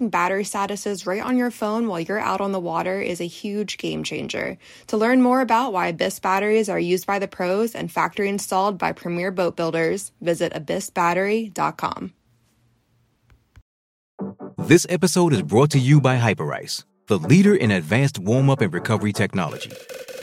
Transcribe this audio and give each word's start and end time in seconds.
battery 0.00 0.44
statuses 0.44 1.06
right 1.06 1.22
on 1.22 1.36
your 1.36 1.50
phone 1.50 1.88
while 1.88 2.00
you're 2.00 2.18
out 2.18 2.40
on 2.40 2.52
the 2.52 2.60
water 2.60 3.00
is 3.00 3.20
a 3.20 3.26
huge 3.26 3.78
game 3.78 4.04
changer. 4.04 4.58
To 4.88 4.96
learn 4.96 5.22
more 5.22 5.40
about 5.40 5.72
why 5.72 5.88
Abyss 5.88 6.18
batteries 6.18 6.68
are 6.68 6.78
used 6.78 7.06
by 7.06 7.18
the 7.18 7.28
pros 7.28 7.74
and 7.74 7.90
factory 7.90 8.28
installed 8.28 8.78
by 8.78 8.92
premier 8.92 9.30
boat 9.30 9.56
builders, 9.56 10.12
visit 10.20 10.52
abyssbattery.com. 10.52 12.12
This 14.58 14.86
episode 14.88 15.32
is 15.32 15.42
brought 15.42 15.70
to 15.72 15.78
you 15.78 16.00
by 16.00 16.16
Hyperice, 16.16 16.84
the 17.06 17.18
leader 17.18 17.54
in 17.54 17.70
advanced 17.70 18.18
warm 18.18 18.48
up 18.48 18.60
and 18.60 18.72
recovery 18.72 19.12
technology. 19.12 19.70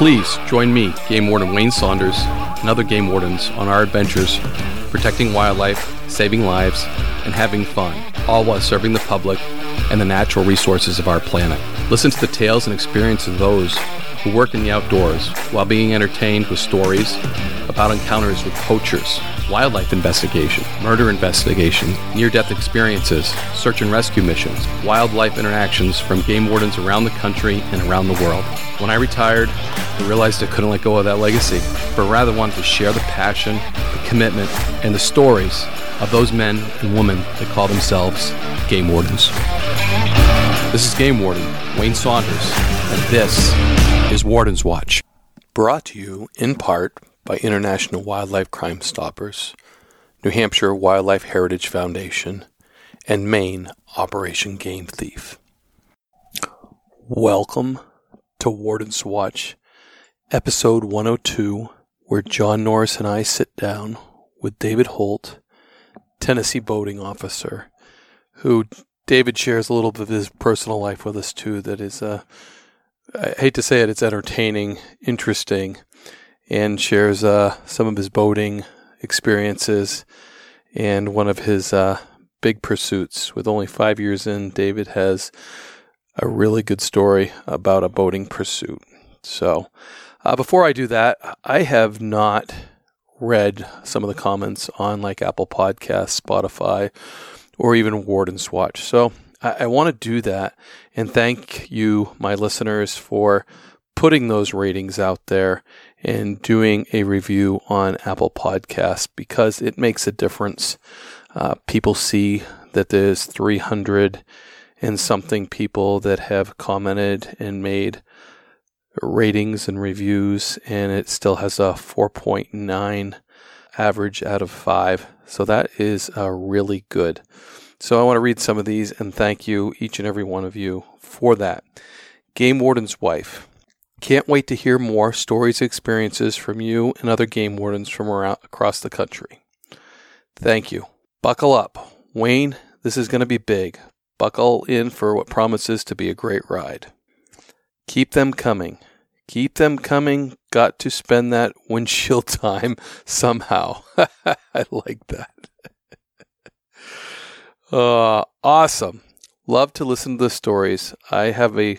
Please 0.00 0.38
join 0.46 0.72
me, 0.72 0.94
Game 1.10 1.28
Warden 1.28 1.52
Wayne 1.52 1.70
Saunders, 1.70 2.16
and 2.60 2.70
other 2.70 2.82
game 2.82 3.08
wardens 3.08 3.50
on 3.50 3.68
our 3.68 3.82
adventures 3.82 4.38
protecting 4.88 5.34
wildlife, 5.34 6.10
saving 6.10 6.46
lives, 6.46 6.84
and 7.26 7.34
having 7.34 7.66
fun, 7.66 7.94
all 8.26 8.42
while 8.42 8.62
serving 8.62 8.94
the 8.94 8.98
public 9.00 9.38
and 9.90 10.00
the 10.00 10.04
natural 10.06 10.42
resources 10.42 10.98
of 10.98 11.06
our 11.06 11.20
planet. 11.20 11.60
Listen 11.90 12.10
to 12.10 12.18
the 12.18 12.28
tales 12.28 12.66
and 12.66 12.72
experiences 12.72 13.28
of 13.34 13.38
those 13.38 13.76
who 14.22 14.34
work 14.34 14.54
in 14.54 14.62
the 14.62 14.70
outdoors 14.70 15.28
while 15.50 15.66
being 15.66 15.92
entertained 15.92 16.46
with 16.46 16.58
stories 16.58 17.14
about 17.68 17.90
encounters 17.90 18.42
with 18.42 18.54
poachers, 18.54 19.20
wildlife 19.50 19.92
investigation, 19.92 20.64
murder 20.80 21.10
investigation, 21.10 21.92
near 22.14 22.30
death 22.30 22.52
experiences, 22.52 23.26
search 23.52 23.82
and 23.82 23.90
rescue 23.90 24.22
missions, 24.22 24.66
wildlife 24.84 25.38
interactions 25.38 25.98
from 25.98 26.22
game 26.22 26.48
wardens 26.48 26.78
around 26.78 27.04
the 27.04 27.10
country 27.10 27.60
and 27.72 27.82
around 27.82 28.06
the 28.06 28.14
world. 28.24 28.44
When 28.78 28.90
I 28.90 28.94
retired, 28.94 29.48
I 29.50 30.06
realized 30.06 30.42
I 30.42 30.46
couldn't 30.46 30.70
let 30.70 30.82
go 30.82 30.96
of 30.96 31.04
that 31.04 31.18
legacy, 31.18 31.58
but 31.96 32.08
rather 32.08 32.32
wanted 32.32 32.54
to 32.56 32.62
share 32.62 32.92
the 32.92 33.00
passion, 33.00 33.56
the 33.56 34.02
commitment, 34.06 34.48
and 34.84 34.94
the 34.94 34.98
stories 34.98 35.66
of 36.00 36.10
those 36.12 36.32
men 36.32 36.58
and 36.80 36.94
women 36.94 37.18
that 37.18 37.48
call 37.48 37.66
themselves 37.66 38.32
game 38.68 38.88
wardens. 38.88 39.30
This 40.72 40.86
is 40.86 40.94
Game 40.94 41.20
Warden 41.20 41.44
Wayne 41.76 41.96
Saunders, 41.96 42.52
and 42.54 43.02
this 43.10 43.52
is 44.12 44.24
Warden's 44.24 44.64
Watch. 44.64 45.02
Brought 45.52 45.84
to 45.86 45.98
you 45.98 46.28
in 46.36 46.54
part 46.54 46.96
by 47.24 47.36
International 47.38 48.02
Wildlife 48.02 48.50
Crime 48.50 48.80
Stoppers, 48.80 49.54
New 50.24 50.30
Hampshire 50.30 50.74
Wildlife 50.74 51.24
Heritage 51.24 51.68
Foundation, 51.68 52.44
and 53.06 53.30
Maine 53.30 53.70
Operation 53.96 54.56
Game 54.56 54.86
Thief. 54.86 55.38
Welcome 57.08 57.78
to 58.38 58.50
Warden's 58.50 59.04
Watch, 59.04 59.56
episode 60.30 60.84
102, 60.84 61.68
where 62.02 62.22
John 62.22 62.64
Nores 62.64 62.96
and 62.96 63.06
I 63.06 63.22
sit 63.22 63.54
down 63.56 63.98
with 64.40 64.58
David 64.58 64.86
Holt, 64.88 65.40
Tennessee 66.20 66.60
boating 66.60 66.98
officer, 66.98 67.70
who 68.36 68.64
David 69.06 69.36
shares 69.36 69.68
a 69.68 69.74
little 69.74 69.92
bit 69.92 70.02
of 70.02 70.08
his 70.08 70.28
personal 70.28 70.80
life 70.80 71.04
with 71.04 71.16
us 71.16 71.32
too. 71.32 71.60
That 71.60 71.80
is, 71.80 72.00
uh, 72.02 72.22
I 73.14 73.34
hate 73.38 73.54
to 73.54 73.62
say 73.62 73.80
it, 73.80 73.88
it's 73.90 74.02
entertaining, 74.02 74.78
interesting, 75.04 75.78
and 76.50 76.80
shares 76.80 77.22
uh, 77.22 77.56
some 77.64 77.86
of 77.86 77.96
his 77.96 78.08
boating 78.08 78.64
experiences 79.00 80.04
and 80.74 81.14
one 81.14 81.28
of 81.28 81.40
his 81.40 81.72
uh, 81.72 81.98
big 82.40 82.60
pursuits. 82.60 83.34
With 83.34 83.48
only 83.48 83.66
five 83.66 84.00
years 84.00 84.26
in, 84.26 84.50
David 84.50 84.88
has 84.88 85.30
a 86.16 86.28
really 86.28 86.62
good 86.62 86.80
story 86.80 87.32
about 87.46 87.84
a 87.84 87.88
boating 87.88 88.26
pursuit. 88.26 88.82
So, 89.22 89.68
uh, 90.24 90.36
before 90.36 90.66
I 90.66 90.72
do 90.72 90.86
that, 90.88 91.18
I 91.44 91.62
have 91.62 92.00
not 92.00 92.54
read 93.20 93.66
some 93.84 94.02
of 94.02 94.08
the 94.08 94.20
comments 94.20 94.68
on 94.78 95.00
like 95.00 95.22
Apple 95.22 95.46
Podcasts, 95.46 96.20
Spotify, 96.20 96.90
or 97.58 97.74
even 97.74 98.04
Warden's 98.04 98.50
Watch. 98.50 98.82
So, 98.82 99.12
I, 99.40 99.50
I 99.60 99.66
want 99.66 99.86
to 99.88 100.08
do 100.08 100.20
that 100.22 100.56
and 100.96 101.10
thank 101.10 101.70
you, 101.70 102.14
my 102.18 102.34
listeners, 102.34 102.96
for 102.96 103.46
putting 103.94 104.28
those 104.28 104.54
ratings 104.54 104.98
out 104.98 105.26
there 105.26 105.62
and 106.02 106.40
doing 106.42 106.86
a 106.92 107.02
review 107.02 107.60
on 107.68 107.96
Apple 108.04 108.30
Podcasts 108.30 109.08
because 109.14 109.60
it 109.60 109.78
makes 109.78 110.06
a 110.06 110.12
difference. 110.12 110.78
Uh, 111.34 111.54
people 111.66 111.94
see 111.94 112.42
that 112.72 112.88
there's 112.88 113.24
300 113.26 114.24
and 114.82 114.98
something 114.98 115.46
people 115.46 116.00
that 116.00 116.18
have 116.18 116.56
commented 116.56 117.36
and 117.38 117.62
made 117.62 118.02
ratings 119.02 119.68
and 119.68 119.80
reviews, 119.80 120.58
and 120.66 120.90
it 120.90 121.08
still 121.08 121.36
has 121.36 121.58
a 121.58 121.74
4.9 121.74 123.14
average 123.78 124.22
out 124.22 124.42
of 124.42 124.50
5. 124.50 125.06
So 125.26 125.44
that 125.44 125.70
is 125.78 126.10
uh, 126.16 126.30
really 126.30 126.84
good. 126.88 127.20
So 127.78 128.00
I 128.00 128.04
want 128.04 128.16
to 128.16 128.20
read 128.20 128.40
some 128.40 128.58
of 128.58 128.64
these 128.64 128.92
and 128.92 129.14
thank 129.14 129.46
you, 129.46 129.74
each 129.78 129.98
and 129.98 130.08
every 130.08 130.24
one 130.24 130.44
of 130.44 130.56
you, 130.56 130.84
for 130.98 131.34
that. 131.36 131.64
Game 132.34 132.58
Warden's 132.58 133.00
Wife. 133.00 133.48
Can't 134.00 134.28
wait 134.28 134.46
to 134.46 134.54
hear 134.54 134.78
more 134.78 135.12
stories 135.12 135.60
and 135.60 135.66
experiences 135.66 136.36
from 136.36 136.60
you 136.60 136.94
and 137.00 137.10
other 137.10 137.26
game 137.26 137.56
wardens 137.56 137.88
from 137.88 138.08
around 138.08 138.38
across 138.42 138.80
the 138.80 138.90
country. 138.90 139.40
Thank 140.36 140.72
you. 140.72 140.86
Buckle 141.22 141.52
up. 141.52 141.92
Wayne, 142.14 142.56
this 142.82 142.96
is 142.96 143.08
going 143.08 143.20
to 143.20 143.26
be 143.26 143.38
big. 143.38 143.78
Buckle 144.18 144.64
in 144.64 144.90
for 144.90 145.14
what 145.14 145.28
promises 145.28 145.84
to 145.84 145.94
be 145.94 146.08
a 146.08 146.14
great 146.14 146.42
ride. 146.48 146.92
Keep 147.86 148.12
them 148.12 148.32
coming. 148.32 148.78
Keep 149.28 149.54
them 149.54 149.78
coming. 149.78 150.36
Got 150.50 150.78
to 150.80 150.90
spend 150.90 151.32
that 151.32 151.52
windshield 151.68 152.26
time 152.26 152.76
somehow. 153.04 153.82
I 154.24 154.64
like 154.70 155.06
that. 155.08 155.30
uh, 157.72 158.24
awesome. 158.42 159.02
Love 159.46 159.72
to 159.74 159.84
listen 159.84 160.16
to 160.18 160.24
the 160.24 160.30
stories. 160.30 160.94
I 161.10 161.32
have 161.32 161.58
a 161.58 161.78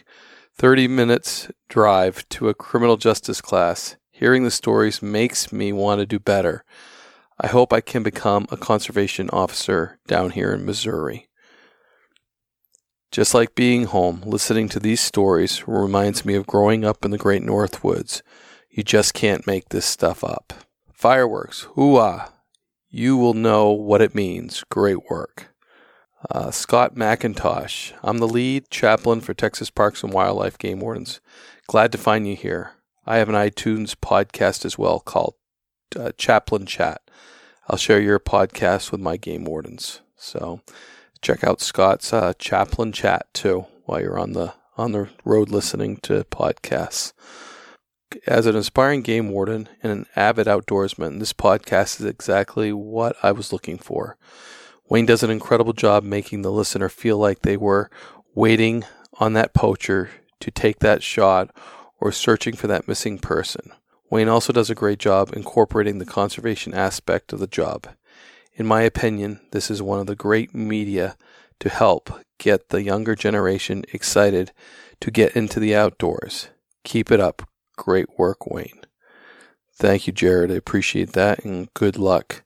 30 0.61 0.87
minutes 0.89 1.49
drive 1.69 2.29
to 2.29 2.47
a 2.47 2.53
criminal 2.53 2.95
justice 2.95 3.41
class 3.41 3.95
Hearing 4.11 4.43
the 4.43 4.51
stories 4.51 5.01
makes 5.01 5.51
me 5.51 5.73
want 5.73 5.97
to 5.97 6.05
do 6.05 6.19
better. 6.19 6.63
I 7.39 7.47
hope 7.47 7.73
I 7.73 7.81
can 7.81 8.03
become 8.03 8.45
a 8.51 8.57
conservation 8.57 9.27
officer 9.31 9.97
down 10.05 10.29
here 10.29 10.53
in 10.53 10.63
Missouri. 10.63 11.27
Just 13.11 13.33
like 13.33 13.55
being 13.55 13.85
home, 13.85 14.21
listening 14.23 14.69
to 14.69 14.79
these 14.79 15.01
stories 15.01 15.67
reminds 15.67 16.23
me 16.23 16.35
of 16.35 16.45
growing 16.45 16.85
up 16.85 17.03
in 17.03 17.09
the 17.09 17.17
great 17.17 17.41
North 17.41 17.83
Woods. 17.83 18.21
You 18.69 18.83
just 18.83 19.15
can't 19.15 19.47
make 19.47 19.69
this 19.69 19.87
stuff 19.87 20.23
up. 20.23 20.53
Fireworks, 20.93 21.65
hooah! 21.75 22.29
You 22.87 23.17
will 23.17 23.33
know 23.33 23.71
what 23.71 24.03
it 24.03 24.13
means. 24.13 24.63
Great 24.69 25.09
work. 25.09 25.50
Uh, 26.29 26.51
Scott 26.51 26.95
McIntosh. 26.95 27.93
I'm 28.03 28.19
the 28.19 28.27
lead 28.27 28.69
chaplain 28.69 29.21
for 29.21 29.33
Texas 29.33 29.69
Parks 29.71 30.03
and 30.03 30.13
Wildlife 30.13 30.57
Game 30.57 30.79
Wardens. 30.79 31.19
Glad 31.67 31.91
to 31.93 31.97
find 31.97 32.27
you 32.27 32.35
here. 32.35 32.73
I 33.05 33.17
have 33.17 33.29
an 33.29 33.35
iTunes 33.35 33.95
podcast 33.95 34.63
as 34.65 34.77
well 34.77 34.99
called 34.99 35.33
uh, 35.97 36.11
Chaplain 36.17 36.67
Chat. 36.67 37.01
I'll 37.67 37.77
share 37.77 37.99
your 37.99 38.19
podcast 38.19 38.91
with 38.91 39.01
my 39.01 39.17
game 39.17 39.45
wardens. 39.45 40.01
So 40.15 40.61
check 41.21 41.43
out 41.43 41.59
Scott's 41.59 42.13
uh, 42.13 42.33
Chaplain 42.37 42.91
Chat 42.91 43.33
too 43.33 43.65
while 43.85 44.01
you're 44.01 44.19
on 44.19 44.33
the 44.33 44.53
on 44.77 44.91
the 44.91 45.09
road 45.25 45.49
listening 45.49 45.97
to 45.97 46.23
podcasts. 46.25 47.13
As 48.27 48.45
an 48.45 48.55
aspiring 48.55 49.01
game 49.01 49.29
warden 49.29 49.69
and 49.81 49.91
an 49.91 50.05
avid 50.15 50.47
outdoorsman, 50.47 51.19
this 51.19 51.33
podcast 51.33 51.99
is 51.99 52.05
exactly 52.05 52.71
what 52.71 53.15
I 53.23 53.31
was 53.31 53.51
looking 53.51 53.77
for. 53.77 54.17
Wayne 54.91 55.05
does 55.05 55.23
an 55.23 55.31
incredible 55.31 55.71
job 55.71 56.03
making 56.03 56.41
the 56.41 56.51
listener 56.51 56.89
feel 56.89 57.17
like 57.17 57.43
they 57.43 57.55
were 57.55 57.89
waiting 58.35 58.83
on 59.21 59.31
that 59.31 59.53
poacher 59.53 60.09
to 60.41 60.51
take 60.51 60.79
that 60.79 61.01
shot 61.01 61.49
or 62.01 62.11
searching 62.11 62.57
for 62.57 62.67
that 62.67 62.89
missing 62.89 63.17
person. 63.17 63.71
Wayne 64.09 64.27
also 64.27 64.51
does 64.51 64.69
a 64.69 64.75
great 64.75 64.99
job 64.99 65.31
incorporating 65.31 65.99
the 65.99 66.05
conservation 66.05 66.73
aspect 66.73 67.31
of 67.31 67.39
the 67.39 67.47
job. 67.47 67.87
In 68.55 68.65
my 68.65 68.81
opinion, 68.81 69.39
this 69.51 69.71
is 69.71 69.81
one 69.81 70.01
of 70.01 70.07
the 70.07 70.15
great 70.15 70.53
media 70.53 71.15
to 71.61 71.69
help 71.69 72.11
get 72.37 72.67
the 72.67 72.83
younger 72.83 73.15
generation 73.15 73.85
excited 73.93 74.51
to 74.99 75.09
get 75.09 75.37
into 75.37 75.61
the 75.61 75.73
outdoors. 75.73 76.49
Keep 76.83 77.13
it 77.13 77.21
up. 77.21 77.47
Great 77.77 78.07
work, 78.17 78.45
Wayne. 78.45 78.81
Thank 79.73 80.05
you, 80.05 80.11
Jared. 80.11 80.51
I 80.51 80.55
appreciate 80.55 81.13
that 81.13 81.45
and 81.45 81.73
good 81.75 81.97
luck. 81.97 82.43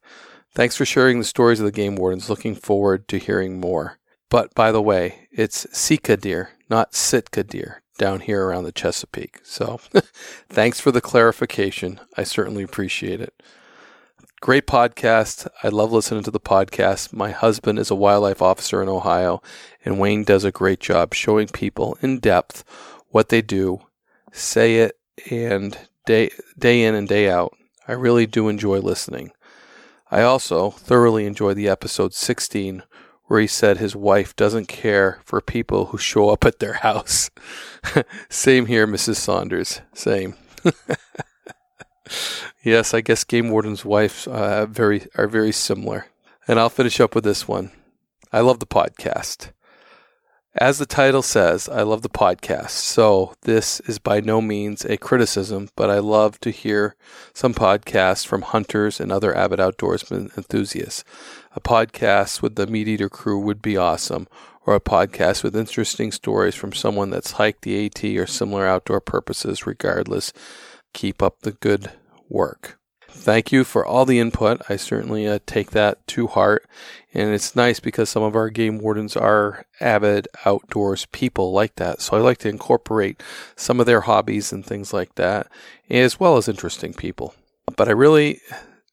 Thanks 0.56 0.78
for 0.78 0.86
sharing 0.86 1.20
the 1.20 1.26
stories 1.26 1.60
of 1.60 1.66
the 1.66 1.72
game 1.72 1.98
wardens. 1.98 2.30
Looking 2.30 2.56
forward 2.56 3.10
to 3.10 3.18
hearing 3.18 3.60
more. 3.60 4.00
But 4.30 4.56
by 4.56 4.72
the 4.72 4.82
way, 4.82 5.28
it's 5.30 5.68
Sika 5.78 6.16
deer, 6.16 6.52
not 6.70 6.96
Sitka 6.96 7.44
deer, 7.44 7.84
down 7.98 8.22
here 8.22 8.46
around 8.46 8.64
the 8.64 8.72
Chesapeake. 8.72 9.42
So 9.44 9.82
thanks 10.50 10.80
for 10.80 10.94
the 10.94 11.02
clarification. 11.02 12.00
I 12.18 12.24
certainly 12.24 12.64
appreciate 12.64 13.20
it. 13.20 13.34
Great 14.40 14.66
podcast. 14.66 15.46
I 15.62 15.68
love 15.68 15.92
listening 15.92 16.24
to 16.24 16.32
the 16.32 16.40
podcast. 16.40 17.12
My 17.12 17.32
husband 17.32 17.78
is 17.78 17.92
a 17.92 17.96
wildlife 17.96 18.42
officer 18.42 18.82
in 18.82 18.88
Ohio, 18.88 19.42
and 19.84 20.00
Wayne 20.00 20.24
does 20.24 20.46
a 20.46 20.52
great 20.52 20.80
job 20.80 21.14
showing 21.14 21.48
people 21.48 21.98
in 22.02 22.20
depth 22.20 22.64
what 23.10 23.28
they 23.28 23.42
do, 23.42 23.82
say 24.32 24.78
it, 24.78 24.98
and 25.30 25.78
day, 26.06 26.30
day 26.58 26.84
in 26.84 26.96
and 26.96 27.10
day 27.10 27.30
out. 27.30 27.58
I 27.90 27.92
really 27.92 28.26
do 28.26 28.48
enjoy 28.48 28.80
listening. 28.80 29.32
I 30.16 30.22
also 30.22 30.70
thoroughly 30.70 31.26
enjoy 31.26 31.56
the 31.56 31.68
episode 31.68 32.14
16 32.14 32.84
where 33.26 33.42
he 33.42 33.48
said 33.48 33.80
his 33.80 33.98
wife 33.98 34.34
doesn't 34.34 34.70
care 34.70 35.20
for 35.26 35.42
people 35.42 35.88
who 35.88 35.98
show 35.98 36.30
up 36.30 36.46
at 36.46 36.60
their 36.60 36.76
house. 36.76 37.30
Same 38.30 38.68
here, 38.68 38.88
Mrs. 38.88 39.18
Saunders. 39.18 39.82
Same. 39.94 40.36
yes, 42.64 42.94
I 42.94 43.02
guess 43.02 43.26
game 43.26 43.50
wardens' 43.50 43.84
wives 43.84 44.26
uh, 44.26 44.68
very 44.68 45.06
are 45.18 45.28
very 45.28 45.52
similar. 45.52 46.06
And 46.48 46.62
I'll 46.62 46.70
finish 46.70 47.02
up 47.02 47.14
with 47.14 47.26
this 47.26 47.46
one. 47.46 47.72
I 48.32 48.40
love 48.40 48.60
the 48.60 48.66
podcast. 48.66 49.52
As 50.58 50.80
the 50.80 50.86
title 50.86 51.22
says, 51.22 51.68
I 51.68 51.82
love 51.82 52.02
the 52.02 52.08
podcast. 52.08 52.70
So 52.70 53.34
this 53.42 53.82
is 53.82 54.00
by 54.00 54.22
no 54.22 54.40
means 54.40 54.86
a 54.86 54.96
criticism, 54.96 55.68
but 55.76 55.90
I 55.90 56.00
love 56.00 56.40
to 56.40 56.50
hear 56.50 56.96
some 57.34 57.54
podcasts 57.54 58.26
from 58.26 58.42
hunters 58.42 59.02
and 59.02 59.12
other 59.12 59.36
avid 59.36 59.60
outdoorsmen 59.60 60.36
enthusiasts. 60.38 61.04
A 61.58 61.60
podcast 61.60 62.42
with 62.42 62.56
the 62.56 62.68
Meat 62.68 62.88
Eater 62.88 63.10
crew 63.10 63.38
would 63.38 63.62
be 63.62 63.76
awesome, 63.76 64.30
or 64.66 64.76
a 64.76 64.80
podcast 64.80 65.44
with 65.44 65.58
interesting 65.58 66.14
stories 66.14 66.56
from 66.56 66.72
someone 66.72 67.10
that's 67.10 67.32
hiked 67.32 67.64
the 67.64 67.86
AT 67.88 68.02
or 68.18 68.26
similar 68.26 68.66
outdoor 68.66 69.02
purposes, 69.02 69.68
regardless. 69.68 70.32
Keep 70.94 71.22
up 71.22 71.42
the 71.42 71.52
good 71.52 71.92
work. 72.30 72.80
Thank 73.18 73.52
you 73.52 73.64
for 73.64 73.86
all 73.86 74.06
the 74.06 74.20
input. 74.20 74.62
I 74.70 74.76
certainly 74.76 75.28
uh, 75.28 75.40
take 75.48 75.72
that 75.72 76.06
to 76.10 76.28
heart. 76.28 76.68
And 77.14 77.34
it's 77.34 77.56
nice 77.56 77.80
because 77.80 78.10
some 78.10 78.22
of 78.22 78.36
our 78.36 78.50
game 78.50 78.78
wardens 78.78 79.16
are 79.16 79.66
avid 79.80 80.28
outdoors 80.46 81.08
people 81.08 81.52
like 81.52 81.76
that. 81.78 82.02
So 82.02 82.16
I 82.16 82.20
like 82.20 82.38
to 82.40 82.50
incorporate 82.50 83.24
some 83.56 83.80
of 83.80 83.88
their 83.88 84.02
hobbies 84.02 84.52
and 84.52 84.64
things 84.64 84.94
like 84.94 85.16
that, 85.16 85.48
as 85.90 86.20
well 86.20 86.38
as 86.38 86.48
interesting 86.48 86.94
people. 86.94 87.34
But 87.76 87.88
I 87.88 87.92
really 87.94 88.42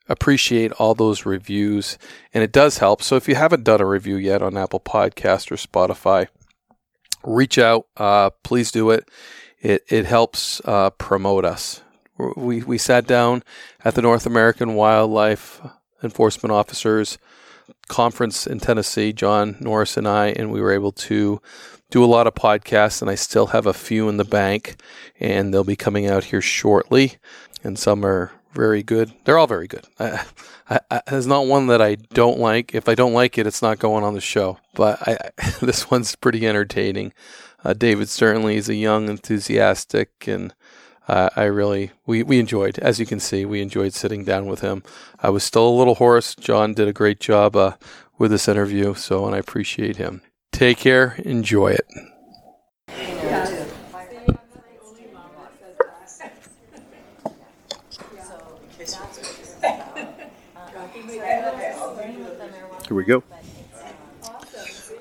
appreciate 0.08 0.72
all 0.72 0.94
those 0.94 1.26
reviews 1.26 1.98
and 2.32 2.42
it 2.42 2.52
does 2.52 2.78
help. 2.78 3.02
So 3.02 3.16
if 3.16 3.28
you 3.28 3.34
haven't 3.34 3.64
done 3.64 3.80
a 3.80 3.86
review 3.86 4.16
yet 4.16 4.40
on 4.40 4.56
Apple 4.56 4.80
Podcast 4.80 5.50
or 5.50 5.56
Spotify, 5.56 6.28
reach 7.24 7.58
out. 7.58 7.86
Uh, 7.96 8.30
please 8.42 8.70
do 8.70 8.90
it. 8.90 9.08
It, 9.60 9.84
it 9.88 10.06
helps 10.06 10.60
uh, 10.64 10.90
promote 10.90 11.44
us 11.44 11.82
we, 12.18 12.62
we 12.62 12.78
sat 12.78 13.06
down 13.06 13.42
at 13.84 13.94
the 13.94 14.02
North 14.02 14.26
American 14.26 14.74
Wildlife 14.74 15.60
Enforcement 16.02 16.52
Officers 16.52 17.18
Conference 17.88 18.46
in 18.46 18.60
Tennessee, 18.60 19.12
John 19.12 19.56
Nores 19.60 19.96
and 19.96 20.06
I, 20.06 20.28
and 20.28 20.50
we 20.50 20.60
were 20.60 20.72
able 20.72 20.92
to 20.92 21.40
do 21.90 22.04
a 22.04 22.06
lot 22.06 22.26
of 22.26 22.34
podcasts, 22.34 23.02
and 23.02 23.10
I 23.10 23.14
still 23.14 23.48
have 23.48 23.66
a 23.66 23.74
few 23.74 24.08
in 24.08 24.16
the 24.16 24.24
bank, 24.24 24.80
and 25.20 25.52
they'll 25.52 25.62
be 25.62 25.76
coming 25.76 26.06
out 26.06 26.24
here 26.24 26.40
shortly. 26.40 27.16
And 27.62 27.78
some 27.78 28.04
are 28.04 28.32
very 28.52 28.82
good. 28.82 29.12
They're 29.24 29.38
all 29.38 29.46
very 29.46 29.66
good. 29.66 29.86
I, 29.98 30.24
I, 30.68 30.80
I, 30.90 31.02
there's 31.08 31.26
not 31.26 31.46
one 31.46 31.66
that 31.68 31.82
I 31.82 31.96
don't 31.96 32.38
like. 32.38 32.74
If 32.74 32.88
I 32.88 32.94
don't 32.94 33.12
like 33.12 33.38
it, 33.38 33.46
it's 33.46 33.62
not 33.62 33.78
going 33.78 34.04
on 34.04 34.14
the 34.14 34.20
show. 34.20 34.58
But 34.74 35.00
this 35.60 35.90
one's 35.90 36.16
pretty 36.16 36.46
entertaining. 36.46 37.12
Uh, 37.64 37.74
David 37.74 38.08
certainly 38.08 38.56
is 38.56 38.68
a 38.68 38.74
young, 38.74 39.08
enthusiastic, 39.08 40.26
and 40.26 40.54
uh, 41.08 41.30
I 41.34 41.44
really 41.44 41.90
we 42.06 42.22
we 42.22 42.38
enjoyed, 42.38 42.78
as 42.78 43.00
you 43.00 43.06
can 43.06 43.20
see, 43.20 43.44
we 43.44 43.60
enjoyed 43.60 43.92
sitting 43.92 44.24
down 44.24 44.46
with 44.46 44.60
him. 44.60 44.82
I 45.20 45.30
was 45.30 45.44
still 45.44 45.68
a 45.68 45.78
little 45.78 45.96
hoarse. 45.96 46.34
John 46.34 46.74
did 46.74 46.88
a 46.88 46.92
great 46.92 47.20
job 47.20 47.56
uh, 47.56 47.76
with 48.18 48.30
this 48.30 48.48
interview, 48.48 48.94
so 48.94 49.26
and 49.26 49.34
I 49.34 49.38
appreciate 49.38 49.96
him. 49.96 50.22
Take 50.52 50.78
care, 50.78 51.16
enjoy 51.24 51.72
it. 51.72 51.86
Here 62.88 62.96
we 62.96 63.04
go. 63.04 63.22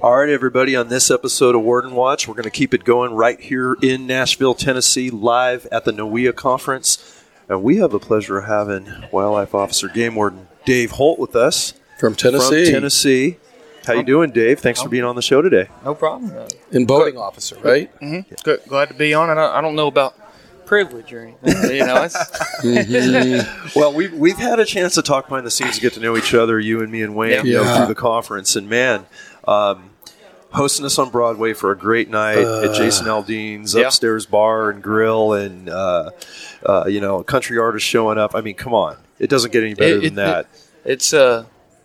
All 0.03 0.17
right, 0.17 0.29
everybody, 0.29 0.75
on 0.75 0.88
this 0.88 1.12
episode 1.12 1.53
of 1.53 1.62
Warden 1.62 1.93
Watch, 1.93 2.27
we're 2.27 2.34
going 2.34 2.46
to 2.46 2.50
keep 2.50 2.74
it 2.74 2.84
going 2.84 3.13
right 3.13 3.39
here 3.39 3.77
in 3.84 4.08
Nashville, 4.08 4.55
Tennessee, 4.55 5.12
live 5.12 5.67
at 5.72 5.86
the 5.86 5.91
NAWEA 5.91 6.36
conference. 6.36 7.24
And 7.48 7.62
we 7.62 7.77
have 7.77 7.91
the 7.91 8.00
pleasure 8.00 8.39
of 8.39 8.46
having 8.46 8.91
Wildlife 9.12 9.53
Officer 9.53 9.88
Game 9.89 10.15
Warden 10.15 10.48
Dave 10.65 10.89
Holt 10.89 11.20
with 11.20 11.36
us 11.36 11.75
from 12.00 12.15
Tennessee. 12.15 12.65
From 12.65 12.74
Tennessee. 12.74 13.38
How 13.86 13.93
you 13.93 14.01
doing, 14.01 14.31
Dave? 14.31 14.60
Thanks 14.60 14.81
for 14.81 14.89
being 14.89 15.03
on 15.03 15.15
the 15.15 15.22
show 15.22 15.39
today. 15.39 15.67
No 15.86 15.93
problem. 15.93 16.48
In 16.72 16.88
boating 16.88 17.20
officer, 17.20 17.60
right? 17.60 17.93
Mm-hmm. 18.00 18.34
Good. 18.43 18.62
Glad 18.67 18.88
to 18.88 18.96
be 18.96 19.13
on. 19.13 19.29
I 19.29 19.36
don't, 19.36 19.53
I 19.53 19.62
don't 19.62 19.75
know 19.75 19.86
about 19.86 20.15
privilege 20.65 21.13
or 21.13 21.25
anything. 21.25 21.75
You 21.75 21.86
know, 21.86 21.96
mm-hmm. 22.63 23.79
well, 23.79 23.93
we've 23.93 24.13
we've 24.13 24.38
had 24.38 24.60
a 24.60 24.65
chance 24.65 24.96
to 24.96 25.03
talk 25.03 25.27
behind 25.27 25.46
the 25.46 25.51
scenes, 25.51 25.75
to 25.75 25.81
get 25.81 25.93
to 25.93 26.00
know 26.00 26.17
each 26.17 26.34
other, 26.34 26.60
you 26.60 26.81
and 26.81 26.91
me 26.91 27.03
and 27.03 27.15
Wayne, 27.15 27.31
yeah. 27.31 27.43
you 27.43 27.53
know, 27.58 27.75
through 27.75 27.88
the 27.88 27.93
conference. 27.93 28.55
And 28.55 28.67
man, 28.67 29.05
um, 29.48 29.90
hosting 30.51 30.86
us 30.86 30.98
on 31.00 31.10
Broadway 31.10 31.53
for 31.53 31.72
a 31.72 31.77
great 31.77 32.10
night 32.10 32.38
uh, 32.38 32.70
at 32.70 32.75
Jason 32.75 33.08
Aldean's 33.08 33.74
yeah. 33.74 33.88
upstairs 33.88 34.25
bar 34.25 34.70
and 34.70 34.81
grill, 34.81 35.34
and 35.34 35.70
uh, 35.70 36.12
uh, 36.65 36.86
you 36.88 37.01
know, 37.01 37.24
country 37.24 37.58
artists 37.58 37.88
showing 37.88 38.17
up. 38.17 38.36
I 38.36 38.41
mean, 38.41 38.55
come 38.55 38.74
on, 38.74 38.98
it 39.20 39.29
doesn't 39.29 39.51
get 39.51 39.63
any 39.63 39.74
better 39.74 39.98
it, 39.98 40.01
than 40.01 40.13
it, 40.13 40.15
that. 40.15 40.39
It, 40.84 40.91
it's 40.91 41.13
uh, 41.13 41.46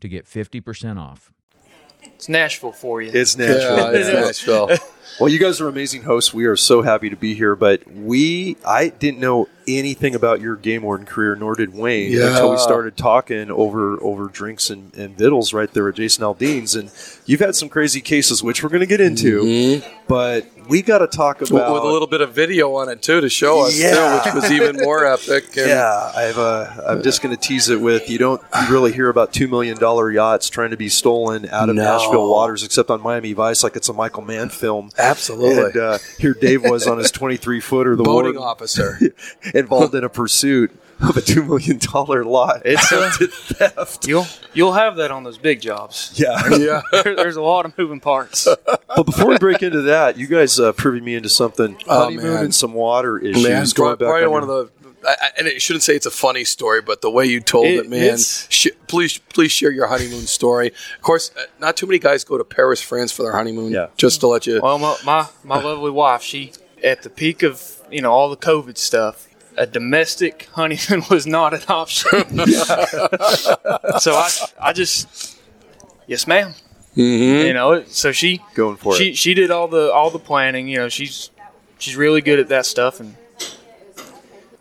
to 0.00 0.08
get 0.08 0.26
50% 0.26 0.98
off. 0.98 1.32
It's 2.02 2.28
Nashville 2.28 2.72
for 2.72 3.02
you. 3.02 3.10
It's 3.12 3.36
Nashville. 3.36 3.92
Yeah, 3.92 3.98
it's 3.98 4.08
Nashville. 4.08 4.70
Well, 5.18 5.28
you 5.28 5.40
guys 5.40 5.60
are 5.60 5.66
amazing 5.66 6.02
hosts. 6.02 6.32
We 6.32 6.44
are 6.44 6.54
so 6.54 6.82
happy 6.82 7.10
to 7.10 7.16
be 7.16 7.34
here. 7.34 7.56
But 7.56 7.90
we, 7.90 8.56
I 8.64 8.90
didn't 8.90 9.18
know 9.18 9.48
anything 9.66 10.14
about 10.14 10.40
your 10.40 10.54
game 10.54 10.82
warden 10.82 11.06
career, 11.06 11.34
nor 11.34 11.56
did 11.56 11.74
Wayne 11.74 12.12
Yeah. 12.12 12.28
until 12.28 12.52
we 12.52 12.58
started 12.58 12.96
talking 12.96 13.50
over 13.50 14.00
over 14.00 14.26
drinks 14.28 14.70
and, 14.70 14.94
and 14.94 15.16
vittles 15.18 15.52
right 15.52 15.72
there 15.72 15.88
at 15.88 15.96
Jason 15.96 16.22
Aldean's. 16.22 16.76
And 16.76 16.92
you've 17.26 17.40
had 17.40 17.56
some 17.56 17.68
crazy 17.68 18.00
cases, 18.00 18.44
which 18.44 18.62
we're 18.62 18.68
going 18.68 18.80
to 18.80 18.86
get 18.86 19.00
into. 19.00 19.42
Mm-hmm. 19.42 19.88
But 20.06 20.46
we 20.68 20.82
got 20.82 20.98
to 20.98 21.06
talk 21.06 21.40
about 21.40 21.72
with 21.72 21.82
a 21.82 21.86
little 21.86 22.06
bit 22.06 22.20
of 22.20 22.32
video 22.32 22.74
on 22.74 22.88
it 22.88 23.00
too 23.02 23.20
to 23.20 23.28
show 23.28 23.60
us 23.66 23.78
Yeah. 23.78 24.20
too, 24.22 24.30
which 24.36 24.42
was 24.42 24.52
even 24.52 24.76
more 24.76 25.04
epic. 25.06 25.44
And 25.56 25.68
Yeah, 25.68 26.12
I've, 26.14 26.38
uh, 26.38 26.70
I'm 26.86 27.02
just 27.02 27.22
going 27.22 27.34
to 27.34 27.40
tease 27.40 27.68
it 27.68 27.80
with 27.80 28.08
you 28.10 28.18
don't 28.18 28.42
really 28.70 28.92
hear 28.92 29.08
about 29.08 29.32
$2 29.32 29.48
million 29.48 29.78
yachts 30.14 30.48
trying 30.50 30.70
to 30.70 30.76
be 30.76 30.88
stolen 30.88 31.48
out 31.48 31.68
of 31.68 31.76
No. 31.76 31.82
Nashville 31.82 32.30
waters 32.30 32.62
except 32.62 32.90
on 32.90 33.00
Miami 33.00 33.32
Vice 33.32 33.62
like 33.62 33.76
it's 33.76 33.88
a 33.88 33.92
Michael 33.92 34.22
Mann 34.22 34.48
film. 34.50 34.90
Absolutely. 34.98 35.62
And 35.64 35.76
uh, 35.76 35.98
here 36.18 36.34
Dave 36.34 36.62
was 36.64 36.86
on 36.86 36.98
his 36.98 37.10
23 37.10 37.60
footer, 37.60 37.96
the 37.96 38.02
boating 38.02 38.34
warden, 38.34 38.42
officer. 38.42 38.98
involved 39.54 39.94
in 39.94 40.04
a 40.04 40.08
pursuit 40.08 40.70
of 41.00 41.16
a 41.16 41.20
$2 41.20 41.46
million 41.46 41.78
lot. 42.28 42.62
It's, 42.64 42.90
a 42.92 43.08
theft. 43.10 44.06
You'll 44.06 44.26
you'll 44.54 44.72
have 44.72 44.96
that 44.96 45.10
on 45.10 45.22
those 45.24 45.38
big 45.38 45.60
jobs. 45.60 46.12
Yeah. 46.16 46.40
yeah. 46.56 46.82
There- 46.90 47.16
There's 47.16 47.36
a 47.36 47.42
lot 47.42 47.64
of 47.66 47.76
moving 47.78 48.00
parts. 48.00 48.46
But 48.66 49.04
before 49.06 49.26
we 49.28 49.38
break 49.38 49.62
into 49.62 49.82
that, 49.82 50.16
you 50.18 50.26
guys 50.26 50.58
uh, 50.58 50.72
privy 50.72 51.00
me 51.00 51.14
into 51.14 51.28
something 51.28 51.76
Oh, 51.86 52.04
honeymoon 52.04 52.34
man. 52.34 52.44
and 52.46 52.54
some 52.54 52.72
water 52.74 53.18
issues. 53.18 53.42
Man, 53.44 53.64
going 53.74 53.96
probably, 53.96 53.96
back 54.06 54.08
probably 54.10 54.24
on 54.24 54.30
one 54.32 54.42
of 54.42 54.48
the. 54.48 54.70
I, 55.06 55.10
I- 55.20 55.30
and 55.38 55.46
it 55.46 55.62
shouldn't 55.62 55.84
say 55.84 55.94
it's 55.94 56.06
a 56.06 56.10
funny 56.10 56.42
story, 56.44 56.82
but 56.82 57.00
the 57.02 57.10
way 57.10 57.26
you 57.26 57.40
told 57.40 57.66
it, 57.66 57.84
It- 57.86 57.88
man. 57.90 58.18
Sh- 58.18 58.66
please, 58.88 59.18
please 59.18 59.52
share 59.52 59.70
your 59.70 59.86
honeymoon 59.86 60.26
story. 60.26 60.68
Of 60.96 61.02
course, 61.02 61.30
uh, 61.38 61.42
not 61.60 61.76
too 61.76 61.86
many 61.86 61.98
guys 62.00 62.24
go 62.24 62.36
to 62.38 62.44
Paris, 62.44 62.80
France 62.82 63.12
for 63.12 63.22
their 63.22 63.32
honeymoon. 63.32 63.70
Yeah. 63.72 63.88
Just 63.96 64.20
to 64.20 64.26
let 64.26 64.46
you. 64.46 64.60
Well, 64.60 64.78
my, 64.78 64.96
my 65.04 65.26
my 65.44 65.62
lovely 65.62 65.90
wife, 65.92 66.22
she 66.22 66.52
at 66.82 67.02
the 67.02 67.10
peak 67.10 67.42
of 67.44 67.80
you 67.90 68.02
know 68.02 68.10
all 68.12 68.28
the 68.30 68.36
COVID 68.36 68.76
stuff, 68.76 69.28
a 69.58 69.66
domestic 69.66 70.48
honeymoon 70.52 71.04
was 71.10 71.26
not 71.26 71.52
an 71.54 71.62
option. 71.68 72.38
so 73.98 74.14
I 74.14 74.28
I 74.60 74.72
just 74.72 75.36
yes, 76.06 76.26
ma'am. 76.26 76.54
Mm-hmm. 76.96 77.46
You 77.46 77.52
know, 77.52 77.84
so 77.84 78.10
she 78.12 78.40
Going 78.54 78.76
for 78.76 78.94
she 78.96 79.10
it. 79.10 79.16
she 79.16 79.34
did 79.34 79.50
all 79.50 79.68
the 79.68 79.92
all 79.92 80.10
the 80.10 80.18
planning. 80.18 80.68
You 80.68 80.78
know, 80.78 80.88
she's 80.88 81.30
she's 81.78 81.96
really 81.96 82.20
good 82.20 82.38
at 82.38 82.48
that 82.48 82.66
stuff, 82.66 82.98
and 83.00 83.16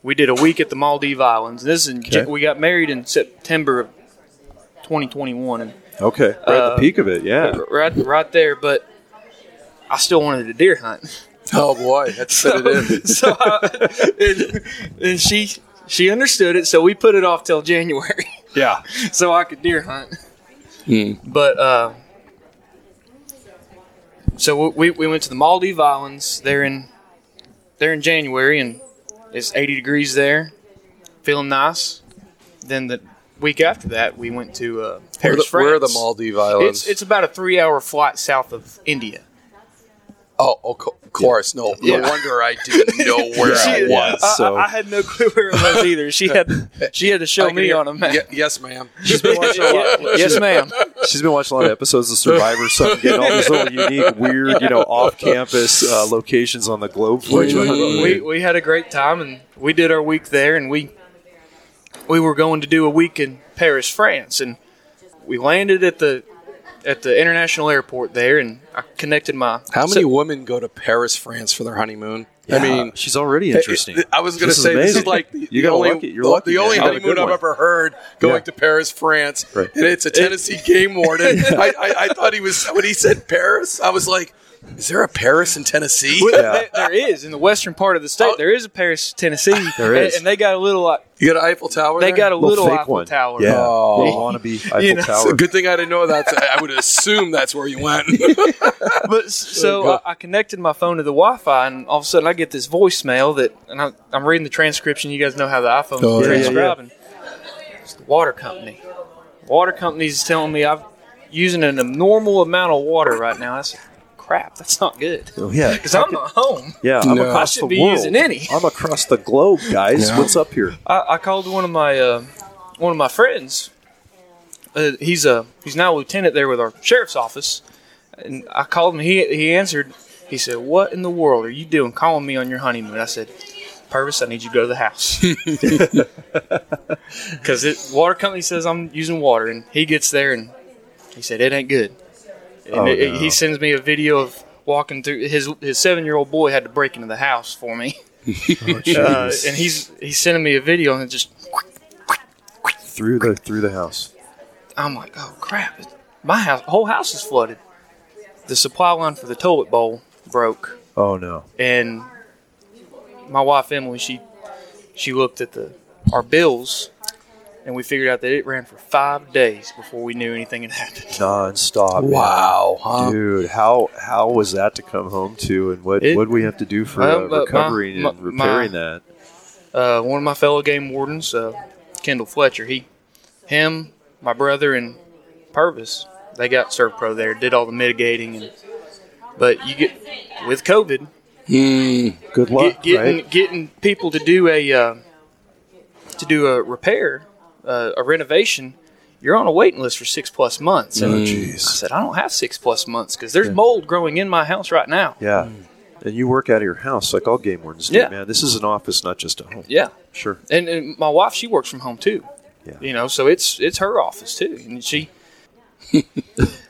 we 0.03 0.13
did 0.15 0.29
a 0.29 0.35
week 0.35 0.59
at 0.59 0.69
the 0.69 0.75
Maldive 0.75 1.21
Islands. 1.21 1.63
This 1.63 1.81
is 1.81 1.87
in, 1.89 1.99
Okay. 1.99 2.25
we 2.25 2.41
got 2.41 2.59
married 2.59 2.89
in 2.89 3.05
September 3.05 3.79
of 3.81 3.89
2021, 4.83 5.61
and 5.61 5.73
Okay, 5.99 6.27
right 6.27 6.33
at 6.35 6.45
the 6.45 6.51
Uh, 6.73 6.77
peak 6.77 6.97
of 6.99 7.07
it, 7.07 7.23
yeah. 7.23 7.55
right 7.71 7.95
right 7.95 8.31
there. 8.31 8.55
But 8.55 8.87
I 9.89 9.97
still 9.97 10.21
wanted 10.21 10.45
to 10.47 10.53
deer 10.53 10.75
hunt. 10.75 11.26
Oh 11.53 11.75
boy, 11.75 12.11
that's 12.11 12.41
fit 12.41 12.65
it 12.65 12.91
in. 12.91 13.05
so 13.07 13.35
I, 13.39 14.13
and, 14.19 14.61
and 15.01 15.19
she 15.21 15.51
she 15.87 16.09
understood 16.09 16.55
it, 16.55 16.67
so 16.67 16.81
we 16.81 16.93
put 16.93 17.15
it 17.15 17.23
off 17.23 17.43
till 17.43 17.61
January, 17.61 18.25
Yeah. 18.55 18.81
so 19.11 19.33
I 19.33 19.43
could 19.45 19.61
deer 19.61 19.81
hunt. 19.83 20.15
Hmm. 20.85 21.13
But 21.25 21.57
uh, 21.59 21.93
so 24.37 24.69
we 24.69 24.91
we 24.91 25.07
went 25.07 25.23
to 25.23 25.29
the 25.29 25.35
Maldive 25.35 25.79
Islands. 25.79 26.41
They're 26.41 26.63
in 26.63 26.89
they're 27.77 27.93
in 27.93 28.01
January, 28.01 28.59
and 28.59 28.81
it's 29.33 29.53
80 29.55 29.75
degrees 29.75 30.13
there, 30.15 30.51
feeling 31.23 31.49
nice. 31.49 32.01
Then 32.65 32.87
the 32.87 32.99
week 33.39 33.61
after 33.61 33.87
that, 33.89 34.17
we 34.17 34.29
went 34.31 34.55
to 34.55 34.81
uh, 34.81 34.99
Where, 34.99 35.01
Paris, 35.19 35.49
the, 35.51 35.57
where 35.57 35.75
are 35.75 35.79
the. 35.79 35.87
Maldive 35.87 36.39
Islands? 36.39 36.81
It's 36.81 36.87
it's 36.87 37.01
about 37.01 37.23
a 37.23 37.27
three 37.27 37.59
hour 37.59 37.79
flight 37.79 38.19
south 38.19 38.51
of 38.53 38.79
India. 38.85 39.21
oh, 40.39 40.75
co- 40.77 40.96
of 41.07 41.13
course. 41.13 41.55
No, 41.55 41.73
Yeah. 41.81 41.97
no 42.01 42.09
wonder 42.09 42.43
I 42.43 42.55
didn't 42.65 42.97
know 43.07 43.17
where 43.41 43.55
She- 43.55 43.69
I 43.69 43.87
was. 43.87 44.21
I, 44.23 44.27
so- 44.35 44.55
I, 44.55 44.65
I 44.65 44.67
had 44.67 44.91
no 44.91 45.01
clue 45.01 45.29
where 45.29 45.49
it 45.49 45.53
was 45.53 45.85
either. 45.85 46.11
She 46.11 46.27
had 46.27 46.69
she 46.91 47.07
had 47.09 47.21
to 47.21 47.25
show 47.25 47.49
me 47.49 47.63
hear- 47.63 47.77
on 47.77 47.87
a 47.87 47.93
map. 47.93 48.13
Ye- 48.13 48.37
yes, 48.37 48.59
ma'am. 48.61 48.89
She's 49.03 49.21
been 49.21 49.37
watching 49.37 49.63
a 49.63 49.73
lot. 49.73 49.99
yes, 50.17 50.39
ma'am. 50.39 50.69
She's 51.07 51.21
been 51.21 51.31
watching 51.31 51.55
a 51.55 51.59
lot 51.59 51.65
of 51.65 51.71
episodes 51.71 52.11
of 52.11 52.17
Survivor, 52.17 52.67
so 52.69 52.91
I'm 52.93 52.99
getting 52.99 53.21
all 53.21 53.29
these 53.31 53.49
little 53.49 53.71
unique, 53.73 54.15
weird, 54.17 54.61
you 54.61 54.69
know, 54.69 54.81
off-campus 54.81 55.89
uh, 55.91 56.05
locations 56.11 56.67
on 56.67 56.79
the 56.81 56.87
globe 56.89 57.23
for 57.23 57.39
We, 57.39 58.01
we, 58.01 58.21
we 58.21 58.41
had 58.41 58.55
a 58.55 58.61
great 58.61 58.91
time, 58.91 59.21
and 59.21 59.39
we 59.55 59.73
did 59.73 59.91
our 59.91 60.01
week 60.01 60.29
there, 60.29 60.55
and 60.55 60.69
we 60.69 60.91
we 62.07 62.19
were 62.19 62.35
going 62.35 62.61
to 62.61 62.67
do 62.67 62.85
a 62.85 62.89
week 62.89 63.19
in 63.19 63.39
Paris, 63.55 63.89
France, 63.89 64.39
and 64.39 64.57
we 65.25 65.37
landed 65.37 65.83
at 65.83 65.99
the 65.99 66.23
at 66.87 67.01
the 67.03 67.19
international 67.19 67.69
airport 67.69 68.13
there, 68.15 68.39
and 68.39 68.61
I 68.73 68.81
connected 68.97 69.35
my 69.35 69.59
How 69.73 69.85
many 69.85 70.01
so- 70.01 70.07
women 70.07 70.45
go 70.45 70.59
to 70.59 70.69
Paris, 70.69 71.15
France 71.15 71.53
for 71.53 71.63
their 71.63 71.75
honeymoon? 71.75 72.25
I 72.49 72.59
mean, 72.59 72.93
she's 72.95 73.17
already 73.17 73.51
interesting. 73.51 73.97
I 74.13 74.21
was 74.21 74.35
going 74.37 74.43
to 74.43 74.47
This 74.47 74.57
is 74.59 74.63
say 74.63 74.73
this 74.73 74.95
is 74.95 75.05
like 75.05 75.31
the, 75.31 75.49
You 75.51 75.63
the 75.63 75.67
only, 75.69 75.91
lucky- 75.91 76.07
you're 76.07 76.23
the, 76.23 76.29
lucky, 76.29 76.51
the 76.51 76.59
only 76.59 76.77
You 76.77 76.81
honeymoon 76.81 77.17
I've 77.19 77.25
one. 77.25 77.33
ever 77.33 77.53
heard 77.55 77.93
going 78.19 78.35
Yeah. 78.35 78.39
to 78.39 78.51
Paris, 78.53 78.89
France, 78.89 79.45
Right. 79.53 79.69
and 79.75 79.83
it's 79.83 80.05
a 80.05 80.09
Tennessee 80.09 80.57
game 80.65 80.95
warden. 80.95 81.39
I, 81.45 81.73
I, 81.77 81.93
I 82.05 82.07
thought 82.13 82.33
he 82.33 82.39
was 82.39 82.65
when 82.67 82.85
he 82.85 82.93
said 82.93 83.27
Paris. 83.27 83.81
I 83.81 83.89
was 83.89 84.07
like, 84.07 84.33
is 84.75 84.87
there 84.89 85.03
a 85.03 85.07
Paris 85.07 85.55
in 85.57 85.63
Tennessee? 85.63 86.19
Yeah. 86.31 86.41
There- 86.41 86.69
there 86.73 86.91
is 87.11 87.23
in 87.23 87.31
the 87.31 87.37
western 87.37 87.73
part 87.73 87.95
of 87.95 88.01
the 88.01 88.09
state. 88.09 88.31
Oh. 88.33 88.35
There 88.37 88.51
is 88.53 88.65
a 88.65 88.69
Paris, 88.69 89.13
Tennessee. 89.13 89.53
There 89.77 89.95
and- 89.95 90.13
and, 90.13 90.25
they 90.25 90.35
got 90.35 90.55
a 90.55 90.57
little. 90.57 90.81
like, 90.83 91.05
You 91.19 91.33
got 91.33 91.43
an 91.43 91.49
Eiffel 91.49 91.69
Tower. 91.69 91.99
They 92.01 92.07
there? 92.07 92.17
got 92.17 92.31
a 92.31 92.35
Little 92.35 92.65
little 92.65 92.79
Eiffel 92.79 92.93
one. 92.95 93.05
Tower. 93.05 93.41
Yeah, 93.41 93.55
Oh. 93.57 94.03
little 94.03 94.19
wannabe 94.21 94.57
Eiffel 94.67 94.81
You 94.81 94.93
know, 94.95 94.99
It's 94.99 95.07
Tower. 95.07 95.31
a 95.31 95.35
good 95.35 95.51
thing 95.51 95.67
I 95.67 95.75
didn't 95.75 95.89
know 95.89 96.05
that. 96.07 96.27
I 96.27 96.61
would 96.61 96.71
assume 96.71 97.31
that's 97.31 97.55
where 97.55 97.67
you 97.67 97.79
went. 97.81 98.07
But 99.09 99.31
so 99.31 99.91
I, 100.05 100.11
I 100.11 100.13
connected 100.15 100.59
my 100.59 100.73
phone 100.73 100.97
to 100.97 101.03
the 101.03 101.11
Wi-Fi, 101.13 101.67
and 101.67 101.87
all 101.87 101.99
of 101.99 102.03
a 102.03 102.05
sudden 102.05 102.27
I 102.27 102.33
get 102.33 102.51
this 102.51 102.67
voicemail 102.67 103.35
that, 103.37 103.55
and 103.69 103.81
I, 103.81 103.91
I'm 104.11 104.25
reading 104.25 104.43
the 104.43 104.49
transcription. 104.49 105.11
You 105.11 105.19
guys 105.19 105.37
know 105.37 105.47
how 105.47 105.61
the 105.61 105.69
iPhone 105.69 105.99
Oh, 106.03 106.19
yeah, 106.21 106.27
yeah, 106.27 106.33
transcribing. 106.43 106.91
It's 107.81 107.93
the 107.93 108.03
water 108.03 108.33
company. 108.33 108.81
Water 109.47 109.71
company's 109.71 110.23
telling 110.25 110.51
me 110.51 110.65
I'm 110.65 110.81
using 111.31 111.63
an 111.63 111.79
abnormal 111.79 112.41
amount 112.41 112.73
of 112.73 112.81
water 112.83 113.15
right 113.17 113.39
now. 113.39 113.55
I 113.55 113.61
said, 113.61 113.79
"Crap, 114.27 114.55
that's 114.55 114.79
not 114.81 114.99
good." 114.99 115.31
Oh, 115.37 115.51
yeah, 115.51 115.73
Because 115.73 115.95
I'm 115.95 116.11
not 116.11 116.31
home. 116.31 116.73
yeah, 116.83 116.99
I'm 116.99 117.15
No. 117.17 117.23
across 117.29 117.35
I 117.35 117.41
the 117.41 117.47
shouldn't 117.53 117.69
be 117.69 117.79
world. 117.79 117.91
using 117.97 118.15
any. 118.15 118.47
I'm 118.51 118.65
across 118.65 119.05
the 119.05 119.17
globe, 119.17 119.61
guys. 119.71 120.09
Yeah. 120.09 120.19
What's 120.19 120.35
up 120.35 120.53
here? 120.53 120.75
I, 120.85 121.03
I 121.11 121.17
called 121.17 121.47
one 121.47 121.63
of 121.63 121.69
my 121.71 121.99
uh, 121.99 122.21
one 122.77 122.91
of 122.91 122.97
my 122.97 123.07
friends. 123.07 123.69
Uh, 124.75 124.91
he's 124.99 125.25
a 125.25 125.45
he's 125.63 125.75
now 125.75 125.93
a 125.93 125.97
lieutenant 125.97 126.33
there 126.35 126.47
with 126.47 126.59
our 126.59 126.71
sheriff's 126.81 127.15
office, 127.15 127.61
and 128.17 128.43
I 128.51 128.63
called 128.63 128.93
him. 128.95 128.99
He 129.01 129.25
he 129.35 129.53
answered. 129.53 129.93
He 130.29 130.37
said, 130.37 130.57
"What 130.57 130.91
in 130.93 131.01
the 131.01 131.09
world 131.09 131.45
are 131.45 131.49
you 131.49 131.65
doing 131.65 131.91
calling 131.93 132.25
me 132.25 132.35
on 132.35 132.49
your 132.49 132.59
honeymoon?" 132.59 132.99
I 132.99 133.05
said, 133.05 133.29
"Purvis, 133.89 134.21
I 134.21 134.25
need 134.27 134.43
you 134.43 134.49
to 134.49 134.53
go 134.53 134.61
to 134.61 134.67
the 134.67 134.75
house." 134.75 135.23
Because 137.31 137.63
it 137.63 137.77
water 137.93 138.13
company 138.13 138.41
says 138.41 138.65
I'm 138.65 138.89
using 138.93 139.19
water, 139.21 139.47
and 139.47 139.63
he 139.71 139.85
gets 139.85 140.11
there 140.11 140.33
and 140.33 140.49
he 141.15 141.21
said 141.21 141.39
it 141.41 141.53
ain't 141.53 141.69
good. 141.69 141.95
And 142.67 142.75
Oh, 142.79 142.85
it- 142.85 143.13
no. 143.13 143.19
he 143.19 143.29
sends 143.29 143.59
me 143.59 143.71
a 143.73 143.79
video 143.81 144.19
of 144.19 144.43
walking 144.65 145.03
through. 145.03 145.27
His 145.27 145.49
his 145.61 145.77
seven 145.77 146.03
year 146.05 146.15
old 146.15 146.29
boy 146.31 146.51
had 146.51 146.63
to 146.63 146.69
break 146.69 146.95
into 146.95 147.07
the 147.07 147.17
house 147.17 147.53
for 147.53 147.75
me, 147.75 147.97
uh, 148.27 149.31
and 149.47 149.55
he's 149.55 149.91
he's 149.99 150.19
sending 150.19 150.43
me 150.43 150.55
a 150.55 150.61
video 150.61 150.93
and 150.93 151.03
it 151.03 151.07
just 151.07 151.29
Through 152.79 153.19
the 153.19 153.35
through 153.35 153.61
the 153.61 153.71
house. 153.71 154.13
I'm 154.75 154.95
like, 154.95 155.13
oh 155.17 155.35
crap! 155.39 155.79
My 156.23 156.39
house, 156.39 156.61
whole 156.61 156.85
house 156.85 157.13
is 157.13 157.21
flooded. 157.21 157.57
the 158.47 158.55
supply 158.55 158.91
line 158.91 159.15
for 159.15 159.25
the 159.27 159.35
toilet 159.35 159.69
bowl 159.71 160.01
broke, 160.31 160.77
Oh 160.95 161.17
no. 161.17 161.43
and 161.59 162.01
my 163.29 163.41
wife 163.41 163.71
Emily 163.71 163.97
she 163.99 164.19
she 164.95 165.13
looked 165.13 165.41
at 165.41 165.51
the 165.53 165.71
our 166.13 166.23
bills, 166.23 166.89
and 167.67 167.75
we 167.75 167.83
figured 167.83 168.07
out 168.07 168.21
that 168.21 168.31
it 168.31 168.45
ran 168.45 168.63
for 168.65 168.77
five 168.77 169.31
days 169.33 169.71
before 169.75 170.01
we 170.01 170.13
knew 170.13 170.33
anything 170.33 170.61
had 170.63 170.71
happened. 170.71 171.19
Non-stop. 171.19 172.01
Wow, 172.03 172.77
huh? 172.81 173.11
Dude, 173.11 173.49
how 173.49 173.89
how 173.99 174.29
was 174.31 174.53
that 174.53 174.73
to 174.75 174.81
come 174.81 175.09
home 175.11 175.35
to, 175.39 175.71
and 175.73 175.83
what 175.83 176.01
It- 176.01 176.15
what 176.17 176.29
we 176.29 176.43
have 176.43 176.57
to 176.57 176.65
do 176.65 176.85
for 176.85 177.01
Well, 177.01 177.33
uh, 177.33 177.39
recovering 177.41 178.01
my- 178.01 178.09
and 178.11 178.19
repairing 178.23 178.71
my- 178.71 178.77
that? 178.79 179.01
Uh, 179.73 180.01
one 180.01 180.17
of 180.17 180.23
my 180.23 180.33
fellow 180.33 180.61
game 180.61 180.89
wardens, 180.91 181.35
uh, 181.35 181.51
Kendall 182.01 182.25
Fletcher, 182.25 182.65
he, 182.65 182.85
him, 183.47 183.91
my 184.21 184.31
brother, 184.33 184.73
and 184.73 184.95
Purvis, 185.51 186.07
they 186.37 186.47
got 186.47 186.69
Servpro 186.71 187.15
there, 187.15 187.33
did 187.33 187.53
all 187.53 187.65
the 187.65 187.71
mitigating, 187.73 188.35
and 188.37 188.51
but 189.37 189.67
you 189.67 189.75
get 189.75 189.91
with 190.47 190.63
COVID, 190.63 191.07
Mm, 191.49 192.15
Good 192.33 192.49
luck, 192.49 192.81
get, 192.81 192.83
getting 192.83 193.15
right? 193.17 193.29
getting 193.29 193.67
people 193.81 194.09
to 194.11 194.19
do 194.19 194.47
a 194.49 194.71
uh, 194.73 194.95
to 196.17 196.25
do 196.25 196.47
a 196.47 196.61
repair, 196.63 197.23
uh, 197.67 197.91
a 197.97 198.03
renovation, 198.03 198.73
you're 199.21 199.35
on 199.35 199.45
a 199.47 199.51
waiting 199.51 199.79
list 199.79 199.97
for 199.97 200.05
six 200.05 200.29
plus 200.29 200.59
months. 200.59 201.01
And 201.01 201.13
Oh, 201.13 201.17
I 201.21 201.55
said, 201.57 201.91
I 201.91 201.99
don't 202.01 202.15
have 202.15 202.31
six 202.31 202.57
plus 202.57 202.87
months 202.87 203.15
because 203.15 203.33
there's 203.33 203.49
mold 203.49 203.85
growing 203.87 204.17
in 204.17 204.29
my 204.29 204.45
house 204.45 204.71
right 204.71 204.87
now. 204.87 205.15
Yeah. 205.19 205.49
And 206.05 206.13
you 206.15 206.27
work 206.27 206.49
out 206.49 206.57
of 206.57 206.63
your 206.63 206.75
house 206.75 207.13
like 207.13 207.27
all 207.27 207.37
game 207.39 207.63
wardens 207.63 207.89
do, 207.89 207.97
Yeah. 207.97 208.09
man. 208.09 208.27
This 208.27 208.43
is 208.43 208.55
an 208.55 208.63
office, 208.63 209.03
not 209.03 209.17
just 209.17 209.41
a 209.41 209.45
home. 209.45 209.63
Yeah, 209.67 209.89
Sure. 210.11 210.37
and, 210.49 210.69
and 210.69 210.97
my 210.99 211.09
wife, 211.09 211.33
she 211.33 211.47
works 211.47 211.69
from 211.69 211.79
home 211.79 211.97
too. 211.97 212.23
Yeah. 212.65 212.77
You 212.81 212.93
know, 212.93 213.07
so 213.07 213.27
it's 213.27 213.59
it's 213.59 213.77
her 213.79 213.99
office 214.01 214.35
too, 214.35 214.57
and 214.65 214.83
she. 214.83 215.09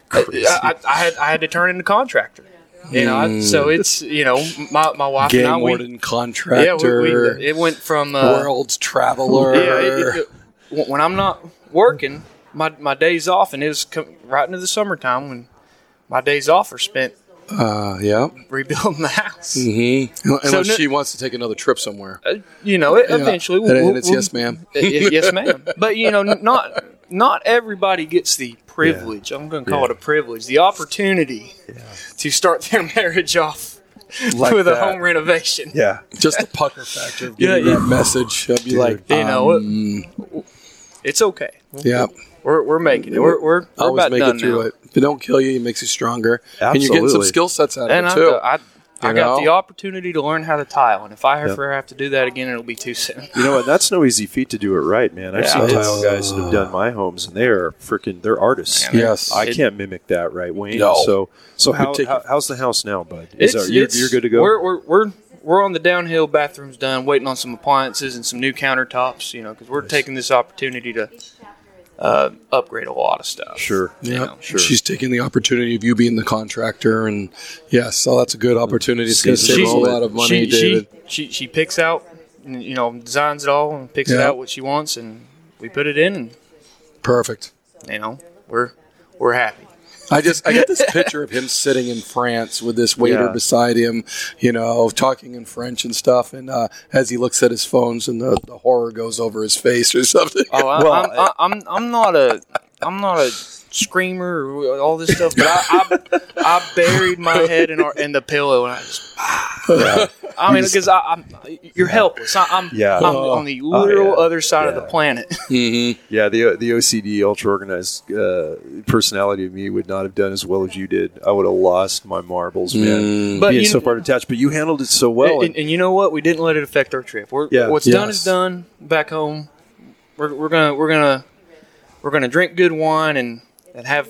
Crazy. 0.09 0.47
I, 0.47 0.59
I, 0.71 0.75
I 0.87 0.93
had 0.97 1.15
I 1.17 1.31
had 1.31 1.41
to 1.41 1.47
turn 1.47 1.69
into 1.69 1.83
contractor. 1.83 2.43
You 2.91 3.03
know, 3.05 3.17
I, 3.17 3.39
so 3.41 3.67
it's 3.67 4.01
you 4.01 4.23
know 4.23 4.37
my 4.71 4.93
my 4.93 5.07
wife 5.07 5.33
and 5.33 5.41
I 5.45 5.51
game 5.51 5.55
we, 5.61 5.71
warden, 5.71 5.91
yeah 5.93 5.97
contractor, 5.97 7.01
we, 7.01 7.13
we, 7.13 7.45
it 7.47 7.55
went 7.57 7.75
from 7.75 8.15
uh, 8.15 8.21
world's 8.39 8.77
traveler. 8.77 9.55
yeah 9.55 9.79
it, 9.79 9.99
it, 9.99 10.15
it- 10.17 10.27
when 10.69 11.01
I'm 11.01 11.15
not 11.15 11.43
working 11.71 12.23
my 12.53 12.69
my 12.79 12.95
days 12.95 13.27
off 13.27 13.53
and 13.53 13.63
it 13.63 13.67
was 13.67 13.85
co- 13.85 14.07
right 14.25 14.45
into 14.47 14.59
the 14.59 14.67
summertime 14.67 15.29
when 15.29 15.47
my 16.09 16.21
days 16.21 16.47
off 16.49 16.71
are 16.73 16.77
spent 16.77 17.13
uh, 17.49 17.97
yeah. 18.01 18.27
rebuilding 18.49 19.01
the 19.01 19.07
house. 19.07 19.55
Mm-hmm. 19.55 20.29
Unless 20.29 20.51
no- 20.67 20.75
she 20.75 20.87
wants 20.87 21.11
to 21.13 21.17
take 21.17 21.33
another 21.33 21.55
trip 21.55 21.79
somewhere. 21.79 22.19
Uh, 22.25 22.35
you 22.63 22.77
know, 22.77 22.95
it, 22.95 23.05
Yeah. 23.09 23.15
eventually, 23.17 23.59
And- 23.69 23.77
and 23.89 23.97
it's 23.97 24.09
yes, 24.09 24.33
ma'am. 24.33 24.65
Yes, 24.75 25.31
ma'am. 25.31 25.63
But 25.77 25.95
you 25.97 26.11
know, 26.11 26.23
not 26.23 26.83
not 27.09 27.41
everybody 27.45 28.05
gets 28.05 28.35
the 28.35 28.57
privilege. 28.65 29.31
I'm 29.31 29.47
going 29.49 29.63
to 29.65 29.71
call 29.71 29.79
Yeah. 29.81 29.85
it 29.85 29.91
a 29.91 29.95
privilege, 29.95 30.45
the 30.45 30.59
opportunity 30.59 31.53
to 32.17 32.29
start 32.29 32.61
their 32.63 32.83
marriage 32.95 33.35
off 33.37 33.79
Like 34.35 34.53
with 34.53 34.67
a 34.67 34.75
home 34.75 34.99
renovation. 34.99 35.71
Yeah. 35.73 35.99
Just 36.19 36.39
the 36.39 36.47
pucker 36.47 36.83
factor 36.85 37.27
of 37.29 37.39
Yeah, 37.39 37.47
getting 37.59 37.67
yeah. 37.67 37.73
that 37.79 37.87
message. 37.87 38.49
I'll 38.49 38.57
be 38.63 38.75
like, 38.75 39.09
You 39.09 39.23
know, 39.23 39.51
um, 39.53 40.03
It's 41.03 41.21
okay. 41.21 41.51
yeah. 41.83 42.07
We're, 42.43 42.63
we're 42.63 42.79
making 42.79 43.13
it. 43.13 43.19
We're 43.19 43.41
we're, 43.41 43.61
we're 43.61 43.67
Always 43.77 43.99
about 44.05 44.11
make 44.11 44.19
done 44.19 44.35
it 44.37 44.39
through 44.39 44.55
now. 44.55 44.67
it. 44.67 44.73
If 44.83 44.95
it 44.97 45.01
don't 45.01 45.21
kill 45.21 45.41
you, 45.41 45.57
it 45.57 45.61
makes 45.61 45.81
you 45.81 45.87
stronger, 45.87 46.41
and 46.61 46.81
you're 46.81 46.89
getting 46.89 47.09
some 47.09 47.21
Absolutely. 47.21 47.27
skill 47.27 47.49
sets 47.49 47.77
out 47.77 47.85
of 47.85 47.91
And 47.91 48.05
it 48.05 48.11
I, 48.11 48.15
too. 48.15 48.29
I, 48.41 48.59
I 49.01 49.09
You 49.09 49.15
got 49.15 49.15
know? 49.15 49.39
the 49.41 49.49
opportunity 49.51 50.13
to 50.13 50.21
learn 50.21 50.43
how 50.43 50.55
to 50.55 50.63
tile, 50.65 51.03
and 51.03 51.11
if 51.13 51.25
I 51.25 51.41
Yep. 51.41 51.49
ever 51.51 51.73
have 51.73 51.85
to 51.87 51.95
do 51.95 52.09
that 52.09 52.25
again, 52.27 52.47
it'll 52.47 52.63
be 52.63 52.75
too 52.75 52.93
soon. 52.93 53.27
You 53.35 53.43
know, 53.43 53.57
what? 53.57 53.65
that's 53.65 53.91
no 53.91 54.05
easy 54.05 54.25
feat 54.25 54.49
to 54.51 54.57
do 54.57 54.73
it 54.75 54.79
right, 54.79 55.13
man. 55.13 55.35
I've 55.35 55.43
Yeah, 55.43 55.67
seen 55.67 55.75
tile 55.75 56.01
guys 56.01 56.31
that 56.33 56.41
have 56.41 56.51
done 56.51 56.71
my 56.71 56.91
homes, 56.91 57.27
and 57.27 57.35
they 57.35 57.47
are 57.47 57.73
freaking, 57.81 58.21
they're 58.21 58.39
artists. 58.39 58.87
Yes. 58.93 59.31
I 59.33 59.51
can't 59.51 59.75
mimic 59.75 60.07
that, 60.07 60.33
right, 60.33 60.55
Wayne? 60.55 60.77
No. 60.79 60.95
So, 61.05 61.29
so 61.57 61.73
how, 61.73 61.91
take- 61.93 62.07
how, 62.07 62.23
how's 62.27 62.47
the 62.47 62.55
house 62.55 62.85
now, 62.85 63.03
bud? 63.03 63.27
Is 63.37 63.53
It's- 63.53 63.67
that, 63.67 63.73
you're, 63.73 63.83
it's- 63.83 63.99
you're 63.99 64.09
good 64.09 64.21
to 64.23 64.29
go? 64.29 64.41
We're, 64.41 64.63
we're, 64.63 64.81
we're, 64.85 65.11
we're 65.47 65.63
on 65.63 65.71
the 65.71 65.79
downhill. 65.79 66.27
Bathrooms 66.27 66.75
done. 66.77 67.05
Waiting 67.05 67.27
on 67.27 67.35
some 67.37 67.53
appliances 67.53 68.15
and 68.15 68.25
some 68.25 68.39
new 68.39 68.51
countertops. 68.53 69.33
You 69.33 69.43
know, 69.43 69.53
because 69.53 69.69
we're 69.69 69.81
taking 69.81 70.13
this 70.13 70.29
opportunity 70.29 70.91
to 70.93 71.09
uh, 71.99 72.29
upgrade 72.51 72.87
a 72.87 72.93
lot 72.93 73.19
of 73.19 73.25
stuff. 73.25 73.57
sure. 73.57 73.93
Yeah, 74.01 74.35
sure. 74.41 74.59
She's 74.59 74.81
taking 74.81 75.09
the 75.09 75.21
opportunity 75.21 75.75
of 75.75 75.83
you 75.83 75.95
being 75.95 76.15
the 76.15 76.23
contractor, 76.23 77.07
and 77.07 77.29
yes, 77.69 77.97
so 77.97 78.17
that's 78.17 78.33
a 78.33 78.37
good 78.37 78.57
opportunity. 78.57 79.09
It's 79.09 79.23
going 79.23 79.37
to 79.37 79.41
save 79.41 79.67
a 79.67 79.71
lot 79.71 80.03
of 80.03 80.13
money, 80.13 80.45
she, 80.45 80.61
David. 80.61 80.87
She, 81.07 81.25
she 81.27 81.31
she 81.31 81.47
picks 81.47 81.79
out, 81.79 82.05
you 82.45 82.75
know, 82.75 82.93
designs 82.93 83.43
it 83.43 83.49
all 83.49 83.75
and 83.75 83.91
picks 83.91 84.11
it 84.11 84.15
Yeah. 84.19 84.27
out 84.27 84.37
what 84.37 84.49
she 84.49 84.61
wants, 84.61 84.95
and 84.97 85.25
we 85.59 85.69
put 85.69 85.87
it 85.87 85.97
in, 85.97 86.15
and 86.15 86.31
Perfect. 87.01 87.51
you 87.89 87.99
know, 87.99 88.19
we're 88.47 88.71
we're 89.17 89.33
happy. 89.33 89.63
I 90.11 90.21
just 90.21 90.47
I 90.47 90.53
get 90.53 90.67
this 90.67 90.83
picture 90.89 91.23
of 91.23 91.29
him 91.31 91.47
sitting 91.47 91.87
in 91.89 92.01
France 92.01 92.61
with 92.61 92.75
this 92.75 92.97
waiter 92.97 93.25
Yeah. 93.25 93.31
beside 93.31 93.75
him, 93.77 94.03
you 94.39 94.51
know, 94.51 94.89
talking 94.89 95.35
in 95.35 95.45
French 95.45 95.83
and 95.85 95.95
stuff, 95.95 96.33
and 96.33 96.49
uh, 96.49 96.67
as 96.93 97.09
he 97.09 97.17
looks 97.17 97.43
at 97.43 97.51
his 97.51 97.65
phones 97.65 98.07
and 98.07 98.21
the, 98.21 98.37
the 98.45 98.59
horror 98.59 98.91
goes 98.91 99.19
over 99.19 99.43
his 99.43 99.55
face 99.55 99.93
or 99.95 100.03
something. 100.15 100.45
Oh, 100.51 100.67
I, 100.67 100.83
Well, 100.83 100.93
I'm, 100.93 101.09
I, 101.11 101.31
I'm 101.39 101.63
I'm 101.67 101.91
not 101.91 102.15
a 102.15 102.41
I'm 102.81 102.99
not 103.01 103.19
a 103.19 103.29
screamer 103.31 104.45
or 104.45 104.79
all 104.79 104.97
this 104.97 105.15
stuff, 105.15 105.35
but 105.35 105.45
I 105.47 105.59
I, 106.07 106.19
I 106.37 106.71
buried 106.75 107.19
my 107.19 107.37
head 107.37 107.69
in 107.69 107.81
our 107.81 107.93
in 107.93 108.11
the 108.11 108.21
pillow 108.21 108.65
and 108.65 108.73
I 108.73 108.79
just. 108.79 109.13
I 110.39 110.53
mean, 110.53 110.63
because 110.63 110.87
I, 110.87 110.99
I'm 110.99 111.25
you're 111.73 111.87
helpless. 111.87 112.35
I, 112.35 112.45
I'm 112.49 112.69
Yeah. 112.71 112.97
I'm 112.99 113.15
on 113.15 113.45
the 113.45 113.59
literal 113.61 114.09
yeah. 114.09 114.13
other 114.13 114.39
side 114.39 114.67
of 114.69 114.75
the 114.75 114.81
planet. 114.83 115.27
Mm-hmm. 115.47 115.99
Yeah, 116.13 116.27
the 116.29 116.57
the 116.57 116.71
OCD 116.71 117.23
ultra 117.23 117.51
organized 117.51 118.11
uh, 118.11 118.55
personality 118.85 119.45
of 119.45 119.53
me 119.53 119.69
would 119.69 119.87
not 119.87 120.03
have 120.03 120.13
done 120.13 120.33
as 120.33 120.45
well 120.45 120.63
as 120.65 120.75
you 120.75 120.87
did. 120.87 121.11
I 121.25 121.31
would 121.31 121.45
have 121.45 121.55
lost 121.55 122.05
my 122.05 122.19
marbles, 122.21 122.75
man. 122.75 123.39
But 123.39 123.51
being 123.51 123.61
you- 123.63 123.67
so 123.67 123.79
far 123.79 123.95
detached, 123.95 124.27
but 124.27 124.37
you 124.37 124.49
handled 124.49 124.81
it 124.81 124.87
so 124.87 125.09
well. 125.09 125.41
and, 125.41 125.55
and 125.55 125.69
you 125.69 125.77
know 125.77 125.93
what? 125.93 126.11
We 126.11 126.19
didn't 126.21 126.43
let 126.43 126.57
it 126.57 126.63
affect 126.63 126.93
our 126.93 127.01
trip. 127.01 127.31
We're, 127.31 127.47
Yeah. 127.49 127.69
What's 127.69 127.85
done 127.85 128.09
is 128.09 128.23
done. 128.25 128.65
Back 128.81 129.09
home, 129.09 129.47
we're, 130.17 130.33
we're 130.33 130.49
gonna 130.49 130.75
we're 130.75 130.89
gonna 130.89 131.23
we're 132.07 132.11
gonna 132.11 132.29
drink 132.29 132.55
good 132.55 132.71
wine 132.71 133.17
and 133.17 133.41
and 133.75 133.85
have 133.85 134.07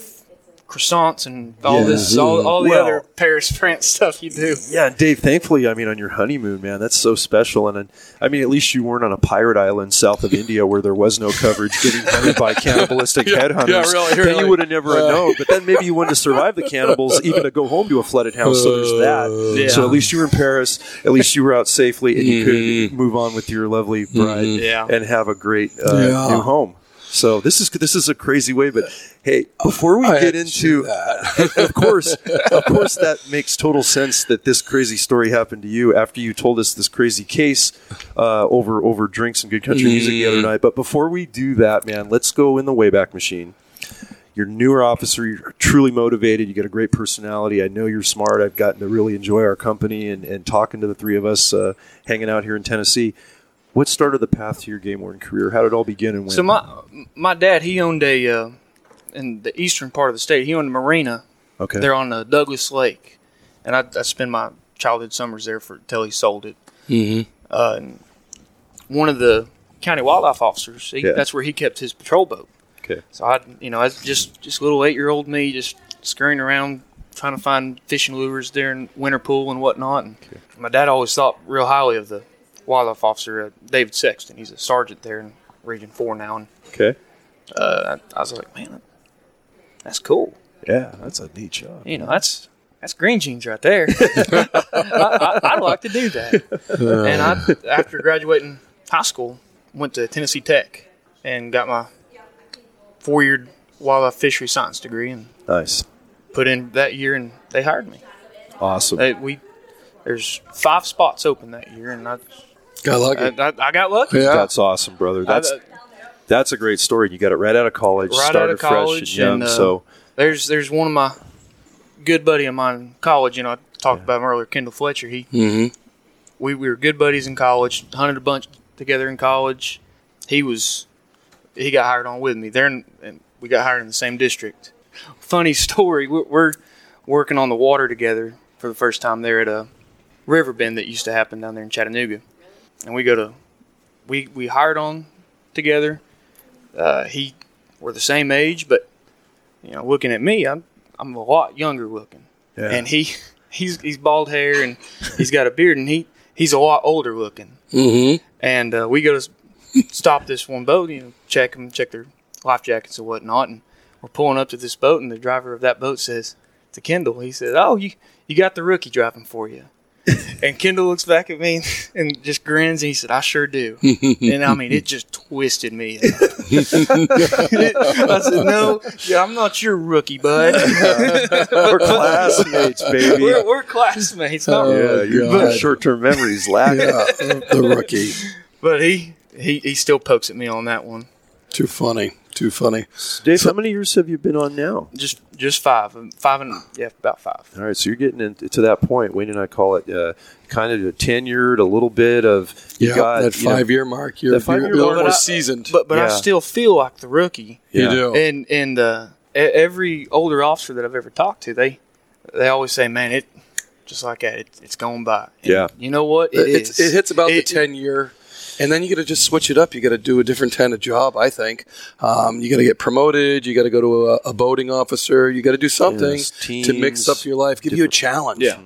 croissants 0.68 1.26
and 1.26 1.56
all 1.64 1.84
this 1.86 2.18
all, 2.18 2.46
all 2.46 2.62
the 2.62 2.70
Well- 2.70 2.82
other 2.84 3.04
Paris 3.16 3.50
France 3.52 3.88
stuff 3.88 4.22
you 4.22 4.30
do. 4.30 4.54
yeah, 4.70 4.90
Dave. 4.90 5.20
Thankfully, 5.20 5.66
I 5.66 5.74
mean, 5.74 5.88
on 5.88 5.98
your 5.98 6.10
honeymoon, 6.10 6.62
man, 6.62 6.80
that's 6.82 6.98
so 6.98 7.16
special. 7.16 7.70
And 7.70 7.78
uh, 7.90 7.92
I 8.22 8.28
mean, 8.28 8.42
at 8.42 8.50
least 8.50 8.76
you 8.76 8.84
weren't 8.84 9.04
on 9.06 9.14
a 9.14 9.18
pirate 9.18 9.56
island 9.58 9.94
south 9.94 10.24
of 10.26 10.34
India 10.34 10.68
where 10.68 10.82
there 10.82 10.94
was 10.94 11.20
no 11.22 11.32
coverage, 11.32 11.72
getting 11.82 12.02
hunted 12.04 12.36
by 12.36 12.54
cannibalistic 12.66 13.28
headhunters. 13.28 13.70
yeah, 13.70 13.82
really, 13.92 14.10
then 14.16 14.26
really. 14.26 14.44
you 14.44 14.50
would 14.50 14.60
have 14.60 14.70
never 14.70 14.92
Uh, 14.98 15.10
known. 15.10 15.36
But 15.38 15.48
then 15.48 15.66
maybe 15.66 15.86
you 15.86 15.96
wouldn't 15.96 16.12
have 16.12 16.18
survived 16.18 16.58
the 16.58 16.64
cannibals, 16.70 17.22
even 17.24 17.44
to 17.44 17.50
go 17.52 17.66
home 17.66 17.88
to 17.90 18.00
a 18.00 18.04
flooded 18.04 18.36
house. 18.36 18.62
So 18.62 18.76
there's 18.76 18.92
that. 19.00 19.56
Yeah. 19.60 19.70
So 19.70 19.84
at 19.86 19.90
least 19.90 20.12
you 20.12 20.20
were 20.20 20.26
in 20.26 20.32
Paris. 20.32 20.80
At 21.06 21.14
least 21.14 21.34
you 21.36 21.44
were 21.46 21.56
out 21.56 21.68
safely, 21.70 22.18
and 22.20 22.28
you 22.28 22.46
Mhm. 22.46 22.90
could 22.90 22.98
move 22.98 23.16
on 23.16 23.34
with 23.34 23.50
your 23.50 23.70
lovely 23.70 24.04
bride 24.06 24.42
Yeah. 24.46 24.86
and 24.88 25.06
have 25.06 25.30
a 25.30 25.34
great 25.36 25.72
uh, 25.80 25.96
Yeah. 25.96 26.28
new 26.30 26.42
home. 26.42 26.76
So 27.10 27.40
this 27.40 27.62
is 27.62 27.70
this 27.70 27.96
is 27.96 28.10
a 28.10 28.16
crazy 28.16 28.54
way, 28.54 28.70
but 28.70 28.86
hey, 29.24 29.46
before 29.64 29.98
we 29.98 30.08
I 30.08 30.20
get 30.20 30.36
had 30.36 30.46
to 30.46 30.62
do 30.62 30.80
into 30.80 30.84
that. 30.84 31.58
of 31.58 31.74
course, 31.74 32.16
of 32.52 32.66
course, 32.66 32.96
that 32.96 33.28
makes 33.32 33.56
total 33.56 33.82
sense 33.82 34.26
that 34.26 34.44
this 34.44 34.62
crazy 34.62 34.98
story 34.98 35.30
happened 35.30 35.62
to 35.62 35.68
you 35.68 35.96
after 35.96 36.20
you 36.20 36.34
told 36.34 36.60
us 36.60 36.74
this 36.74 36.88
crazy 36.88 37.24
case 37.24 37.72
uh, 38.18 38.48
over 38.48 38.84
over 38.84 39.08
drinks 39.08 39.44
and 39.44 39.50
good 39.50 39.64
country 39.64 39.86
music 39.86 40.12
the 40.12 40.26
other 40.26 40.42
night. 40.42 40.62
But 40.62 40.76
before 40.76 41.10
we 41.10 41.26
do 41.26 41.56
that, 41.56 41.86
man, 41.86 42.10
let's 42.10 42.32
go 42.32 42.58
in 42.58 42.66
the 42.66 42.74
Wayback 42.74 43.14
Machine. 43.14 43.54
You're 44.36 44.46
a 44.46 44.50
newer 44.50 44.84
officer. 44.84 45.26
You're 45.26 45.56
truly 45.58 45.90
motivated. 45.90 46.48
You 46.48 46.54
got 46.54 46.66
a 46.66 46.70
great 46.70 46.92
personality. 46.92 47.64
I 47.64 47.70
know 47.70 47.88
you're 47.88 48.04
smart. 48.04 48.40
I've 48.40 48.56
gotten 48.56 48.80
to 48.82 48.88
really 48.88 49.16
enjoy 49.16 49.42
our 49.42 49.56
company 49.56 50.10
and, 50.10 50.24
and 50.24 50.46
talking 50.46 50.80
to 50.82 50.86
the 50.86 50.94
three 50.94 51.18
of 51.18 51.26
us 51.26 51.54
uh, 51.54 51.74
hanging 52.06 52.30
out 52.30 52.44
here 52.44 52.56
in 52.56 52.62
Tennessee. 52.62 53.16
What 53.78 53.88
started 53.88 54.18
the 54.22 54.28
path 54.28 54.62
to 54.62 54.72
your 54.72 54.80
game 54.80 55.02
warden 55.02 55.20
career? 55.20 55.52
How 55.52 55.62
did 55.62 55.68
it 55.68 55.74
all 55.74 55.84
begin 55.84 56.16
and 56.16 56.24
when? 56.24 56.32
So 56.32 56.42
my 56.42 56.68
my 57.14 57.36
dad 57.36 57.62
he 57.62 57.80
owned 57.80 58.02
a 58.02 58.28
uh, 58.28 58.50
in 59.14 59.44
the 59.44 59.54
eastern 59.62 59.92
part 59.92 60.10
of 60.10 60.16
the 60.16 60.20
state. 60.20 60.48
He 60.48 60.56
owned 60.56 60.70
a 60.70 60.72
marina 60.72 61.26
okay. 61.60 61.80
They're 61.80 61.94
on 61.94 62.10
the 62.10 62.24
Douglas 62.24 62.72
Lake, 62.72 63.20
and 63.64 63.76
I, 63.76 63.84
I 63.96 64.02
spent 64.02 64.32
my 64.32 64.50
childhood 64.80 65.14
summers 65.14 65.46
there 65.46 65.60
for 65.60 65.78
till 65.86 66.02
he 66.02 66.10
sold 66.10 66.48
it. 66.48 66.56
Mm-hmm. 66.90 67.30
Uh, 67.52 67.74
and 67.78 68.04
one 68.88 69.10
of 69.10 69.20
the 69.20 69.48
county 69.80 70.02
wildlife 70.02 70.42
officers, 70.42 70.90
he, 70.90 71.02
Yeah. 71.02 71.12
that's 71.12 71.32
where 71.32 71.44
he 71.44 71.54
kept 71.54 71.78
his 71.78 71.94
patrol 71.94 72.26
boat. 72.26 72.50
Okay. 72.80 73.04
So 73.12 73.26
I, 73.26 73.42
you 73.60 73.70
know, 73.70 73.80
I 73.80 73.90
just 73.90 74.42
just 74.42 74.60
little 74.60 74.84
eight 74.86 74.96
year 74.96 75.10
old 75.10 75.28
me, 75.28 75.52
just 75.52 75.78
scurrying 76.02 76.40
around 76.40 76.82
trying 77.14 77.36
to 77.36 77.42
find 77.44 77.80
fishing 77.86 78.16
lures 78.16 78.50
there 78.50 78.72
in 78.72 78.90
winter 78.96 79.20
pool 79.20 79.52
and 79.52 79.62
whatnot. 79.62 80.06
And 80.06 80.18
my 80.58 80.70
dad 80.70 80.90
always 80.90 81.14
thought 81.14 81.38
real 81.46 81.68
highly 81.68 81.98
of 81.98 82.10
the 82.10 82.24
wildlife 82.68 83.04
officer, 83.04 83.46
uh, 83.46 83.50
David 83.66 83.96
Sexton. 83.96 84.38
He's 84.38 84.52
a 84.52 84.58
sergeant 84.58 85.02
there 85.02 85.20
in 85.20 85.34
Region 85.64 85.90
Four 85.90 86.14
now, 86.16 86.36
and 86.36 86.48
Okay. 86.68 86.96
uh, 87.56 87.98
I, 88.14 88.18
I 88.18 88.20
was 88.20 88.34
like, 88.34 88.56
man, 88.56 88.82
that's 89.84 89.98
cool. 90.00 90.38
Yeah, 90.68 90.94
that's 91.02 91.20
a 91.20 91.30
neat 91.36 91.52
job. 91.52 91.88
You 91.88 91.98
know, 91.98 92.06
that's 92.06 92.50
that's 92.82 92.94
green 92.94 93.20
jeans 93.20 93.46
right 93.46 93.62
there. 93.62 93.88
I, 94.74 95.52
would 95.56 95.66
like 95.66 95.82
to 95.82 95.90
do 95.90 96.10
that. 96.10 96.44
and 96.80 97.22
I, 97.22 97.72
after 97.74 98.00
graduating 98.00 98.60
high 98.90 99.02
school, 99.02 99.40
went 99.74 99.94
to 99.96 100.08
Tennessee 100.08 100.42
Tech 100.42 100.88
and 101.24 101.52
got 101.52 101.68
my 101.68 101.86
four-year 103.00 103.48
wildlife 103.80 104.16
fishery 104.16 104.48
science 104.48 104.80
degree. 104.80 105.12
And 105.12 105.28
Nice. 105.48 105.84
put 106.34 106.48
in 106.48 106.72
that 106.72 106.96
year, 106.96 107.16
and 107.16 107.32
they 107.52 107.64
hired 107.64 107.88
me. 107.88 108.02
Awesome. 108.60 108.98
They, 108.98 109.14
we 109.14 109.40
there's 110.04 110.42
five 110.54 110.86
spots 110.86 111.26
open 111.26 111.52
that 111.52 111.72
year, 111.72 111.92
and 111.92 112.08
I 112.08 112.18
Got 112.84 113.00
lucky. 113.00 113.22
I, 113.42 113.48
I, 113.50 113.54
I 113.68 113.72
got 113.72 113.92
lucky. 113.92 114.18
yeah. 114.20 114.36
That's 114.36 114.58
awesome, 114.58 114.96
brother. 114.96 115.24
That's 115.26 115.52
I- 115.52 115.60
that's 116.28 116.52
a 116.52 116.58
great 116.58 116.82
story. 116.82 117.10
You 117.10 117.18
got 117.18 117.32
it 117.32 117.38
right 117.38 117.56
out 117.56 117.68
of 117.68 117.72
college, 117.74 118.12
Right 118.12 118.20
out 118.26 118.30
started 118.32 118.54
of 118.54 118.60
fresh 118.60 118.70
college, 118.72 119.10
and 119.12 119.18
young. 119.18 119.34
and, 119.36 119.44
uh, 119.44 119.48
so 119.48 119.84
There's 120.18 120.48
there's 120.48 120.70
one 120.70 120.88
of 120.88 120.92
my 120.94 121.12
good 122.04 122.26
buddy 122.26 122.44
of 122.46 122.54
mine 122.54 122.76
in 122.76 122.96
college. 123.00 123.38
You 123.38 123.44
know, 123.44 123.52
I 123.52 123.58
talked 123.82 124.04
about 124.04 124.18
him 124.18 124.24
earlier, 124.26 124.46
Kendall 124.46 124.74
Fletcher. 124.74 125.08
He 125.08 125.26
Mhm. 125.32 125.74
we, 126.38 126.54
we 126.54 126.68
were 126.68 126.76
good 126.76 126.98
buddies 126.98 127.28
in 127.28 127.36
college. 127.38 127.86
Hunted 127.94 128.18
a 128.18 128.20
bunch 128.20 128.48
together 128.76 129.08
in 129.10 129.16
college. 129.16 129.80
He 130.28 130.44
was 130.44 130.86
he 131.56 131.72
got 131.72 131.86
hired 131.86 132.06
on 132.06 132.20
with 132.20 132.36
me 132.36 132.50
there, 132.50 132.66
and 132.68 132.84
we 133.40 133.48
got 133.48 133.64
hired 133.64 133.80
in 133.82 133.88
the 133.88 133.94
same 133.94 134.18
district. 134.18 134.74
Funny 135.20 135.54
story. 135.54 136.08
We're, 136.08 136.24
we're 136.26 136.54
working 137.06 137.38
on 137.38 137.48
the 137.48 137.56
water 137.56 137.88
together 137.88 138.36
for 138.58 138.68
the 138.68 138.76
first 138.76 139.02
time 139.02 139.22
there 139.22 139.40
at 139.40 139.48
a 139.48 139.68
river 140.26 140.52
bend 140.52 140.78
that 140.78 140.88
used 140.90 141.06
to 141.06 141.14
happen 141.14 141.40
down 141.40 141.56
there 141.56 141.64
in 141.64 141.70
Chattanooga, 141.70 142.20
and 142.86 142.94
we 142.94 143.04
go 143.04 143.16
to 143.16 143.34
we 144.08 144.28
we 144.28 144.48
hired 144.48 144.78
on 144.78 145.06
together. 145.54 146.02
Uh, 146.76 147.06
he 147.06 147.34
we're 147.80 147.92
the 147.94 148.00
same 148.00 148.32
age, 148.32 148.68
but 148.68 148.88
you 149.64 149.72
know, 149.72 149.86
looking 149.86 150.12
at 150.12 150.22
me, 150.22 150.46
I'm 150.46 150.64
I'm 151.00 151.16
a 151.16 151.24
lot 151.24 151.58
younger 151.58 151.88
looking, 151.88 152.26
Yeah. 152.58 152.70
and 152.72 152.88
he 152.88 153.10
he's 153.50 153.80
he's 153.82 153.98
bald 153.98 154.30
hair 154.30 154.62
and 154.64 154.78
he's 155.18 155.32
got 155.32 155.48
a 155.48 155.52
beard, 155.52 155.78
and 155.78 155.88
he 155.90 156.08
he's 156.36 156.54
a 156.54 156.60
lot 156.60 156.82
older 156.84 157.16
looking. 157.16 157.58
Mm-hmm. 157.74 158.24
And 158.40 158.74
uh, 158.74 158.88
we 158.88 159.02
go 159.02 159.20
to 159.20 159.30
stop 159.90 160.26
this 160.28 160.48
one 160.48 160.64
boat, 160.66 160.90
you 160.90 161.02
know, 161.02 161.14
check 161.28 161.54
them, 161.54 161.72
check 161.72 161.92
their 161.92 162.06
life 162.44 162.62
jackets 162.62 162.98
and 163.00 163.08
whatnot, 163.08 163.50
and 163.50 163.62
we're 164.02 164.10
pulling 164.10 164.38
up 164.38 164.50
to 164.50 164.58
this 164.58 164.76
boat, 164.76 165.02
and 165.02 165.12
the 165.12 165.18
driver 165.18 165.54
of 165.54 165.62
that 165.62 165.80
boat 165.80 166.00
says 166.00 166.36
to 166.74 166.82
Kendall, 166.82 167.20
he 167.20 167.32
says, 167.32 167.54
"Oh, 167.58 167.76
you 167.76 167.92
you 168.28 168.36
got 168.36 168.54
the 168.56 168.64
rookie 168.64 168.90
driving 168.92 169.26
for 169.26 169.48
you." 169.50 169.66
And 170.44 170.58
Kendall 170.60 170.86
looks 170.86 171.04
back 171.04 171.32
at 171.32 171.40
me 171.40 171.64
and 171.96 172.22
just 172.22 172.44
grins, 172.44 172.84
and 172.84 172.88
he 172.88 172.94
said, 172.94 173.10
"I 173.10 173.22
sure 173.22 173.48
do." 173.48 173.80
and 174.22 174.46
I 174.46 174.54
mean, 174.54 174.72
it 174.72 174.86
just 174.86 175.12
twisted 175.12 175.74
me. 175.74 175.98
I 176.04 176.62
said, 176.64 178.46
"No, 178.46 178.80
yeah, 179.08 179.24
I'm 179.24 179.34
not 179.34 179.64
your 179.64 179.76
rookie, 179.76 180.20
bud. 180.20 180.54
we're 181.52 181.80
classmates, 181.80 182.84
baby. 182.84 183.24
we're, 183.24 183.44
we're 183.48 183.64
classmates." 183.64 184.48
Not 184.48 184.68
oh, 184.68 184.72
yeah, 184.72 185.02
your 185.02 185.26
God. 185.26 185.58
short-term 185.58 186.02
memories 186.02 186.48
lacking. 186.48 186.82
Yeah, 186.82 187.40
the 187.52 187.74
rookie. 187.76 188.12
But 188.62 188.82
he, 188.82 189.16
he 189.36 189.58
he 189.60 189.74
still 189.74 189.98
pokes 189.98 190.30
at 190.30 190.36
me 190.36 190.48
on 190.48 190.66
that 190.66 190.86
one. 190.86 191.08
Too 191.50 191.66
funny. 191.68 192.12
Too 192.38 192.52
funny. 192.52 192.86
Dave, 193.24 193.42
how 193.42 193.54
many 193.54 193.72
years 193.72 193.96
have 193.96 194.08
you 194.08 194.20
been 194.20 194.36
on 194.36 194.56
now? 194.56 194.90
Just 194.96 195.22
just 195.36 195.62
five, 195.64 195.96
five 196.18 196.42
and 196.42 196.54
yeah, 196.78 196.90
about 197.00 197.20
five. 197.20 197.50
All 197.58 197.64
right, 197.64 197.76
so 197.76 197.90
you're 197.90 197.96
getting 197.96 198.22
into 198.22 198.48
to 198.50 198.62
that 198.62 198.80
point. 198.82 199.16
Wayne 199.16 199.30
and 199.32 199.40
I 199.40 199.48
call 199.48 199.76
it 199.78 199.90
uh, 199.90 200.14
kind 200.48 200.72
of 200.72 200.86
a 200.86 200.92
tenured, 200.92 201.58
a 201.58 201.64
little 201.64 201.90
bit 201.90 202.26
of 202.26 202.54
you 202.78 202.90
Yeah, 202.90 202.96
got 202.96 203.22
that 203.22 203.36
you 203.38 203.46
know, 203.46 203.56
five 203.56 203.72
year 203.72 203.86
mark. 203.86 204.22
You're, 204.22 204.40
five-year 204.40 204.68
you're 204.68 204.74
a 204.76 204.78
little 204.78 204.94
mark. 204.94 205.04
more 205.06 205.10
I- 205.10 205.14
seasoned. 205.14 205.70
But 205.72 205.88
but 205.88 205.98
I 205.98 206.10
still 206.10 206.40
feel 206.42 206.76
like 206.76 206.98
the 206.98 207.08
rookie. 207.08 207.60
you 207.72 207.90
do. 207.90 208.16
And 208.16 208.46
and 208.52 208.78
uh, 208.78 209.08
e- 209.36 209.40
every 209.40 210.08
older 210.10 210.44
officer 210.44 210.76
that 210.76 210.86
I've 210.86 210.96
ever 210.96 211.10
talked 211.10 211.42
to, 211.44 211.56
they 211.56 211.80
they 212.36 212.50
always 212.50 212.72
say, 212.72 212.88
"Man, 212.88 213.12
it 213.14 213.26
just 213.88 214.04
like 214.04 214.20
that, 214.20 214.38
it, 214.38 214.50
it's 214.62 214.76
going 214.76 215.04
by." 215.04 215.30
And 215.42 215.52
Yeah. 215.52 215.68
You 215.80 215.90
know 215.90 216.04
what? 216.06 216.36
It 216.36 216.48
it's, 216.48 216.80
it 216.80 216.94
hits 216.94 217.10
about 217.10 217.30
the 217.30 217.42
10 217.42 217.74
year 217.74 218.12
and 218.60 218.72
then 218.72 218.84
you 218.84 218.90
got 218.90 219.02
to 219.02 219.06
just 219.06 219.24
switch 219.24 219.50
it 219.50 219.58
up. 219.58 219.74
You 219.74 219.82
got 219.82 219.90
to 219.90 219.98
do 219.98 220.20
a 220.20 220.24
different 220.24 220.54
kind 220.56 220.74
of 220.74 220.80
job 220.80 221.16
i 221.18 221.30
think. 221.30 221.66
Um, 222.00 222.42
you 222.42 222.50
got 222.50 222.58
to 222.58 222.64
get 222.64 222.80
promoted. 222.80 223.46
You 223.46 223.54
got 223.56 223.64
to 223.64 223.70
go 223.70 223.82
to 223.82 224.08
a, 224.08 224.16
a 224.30 224.34
boating 224.34 224.72
officer. 224.72 225.30
You 225.30 225.42
got 225.42 225.52
to 225.52 225.58
do 225.58 225.70
something 225.70 226.18
Yes, 226.18 226.32
to 226.40 226.74
mix 226.74 227.08
up 227.08 227.24
your 227.26 227.36
life 227.36 227.62
give 227.62 227.74
you 227.74 227.86
a 227.86 227.90
challenge. 227.90 228.42
Yeah. 228.44 228.60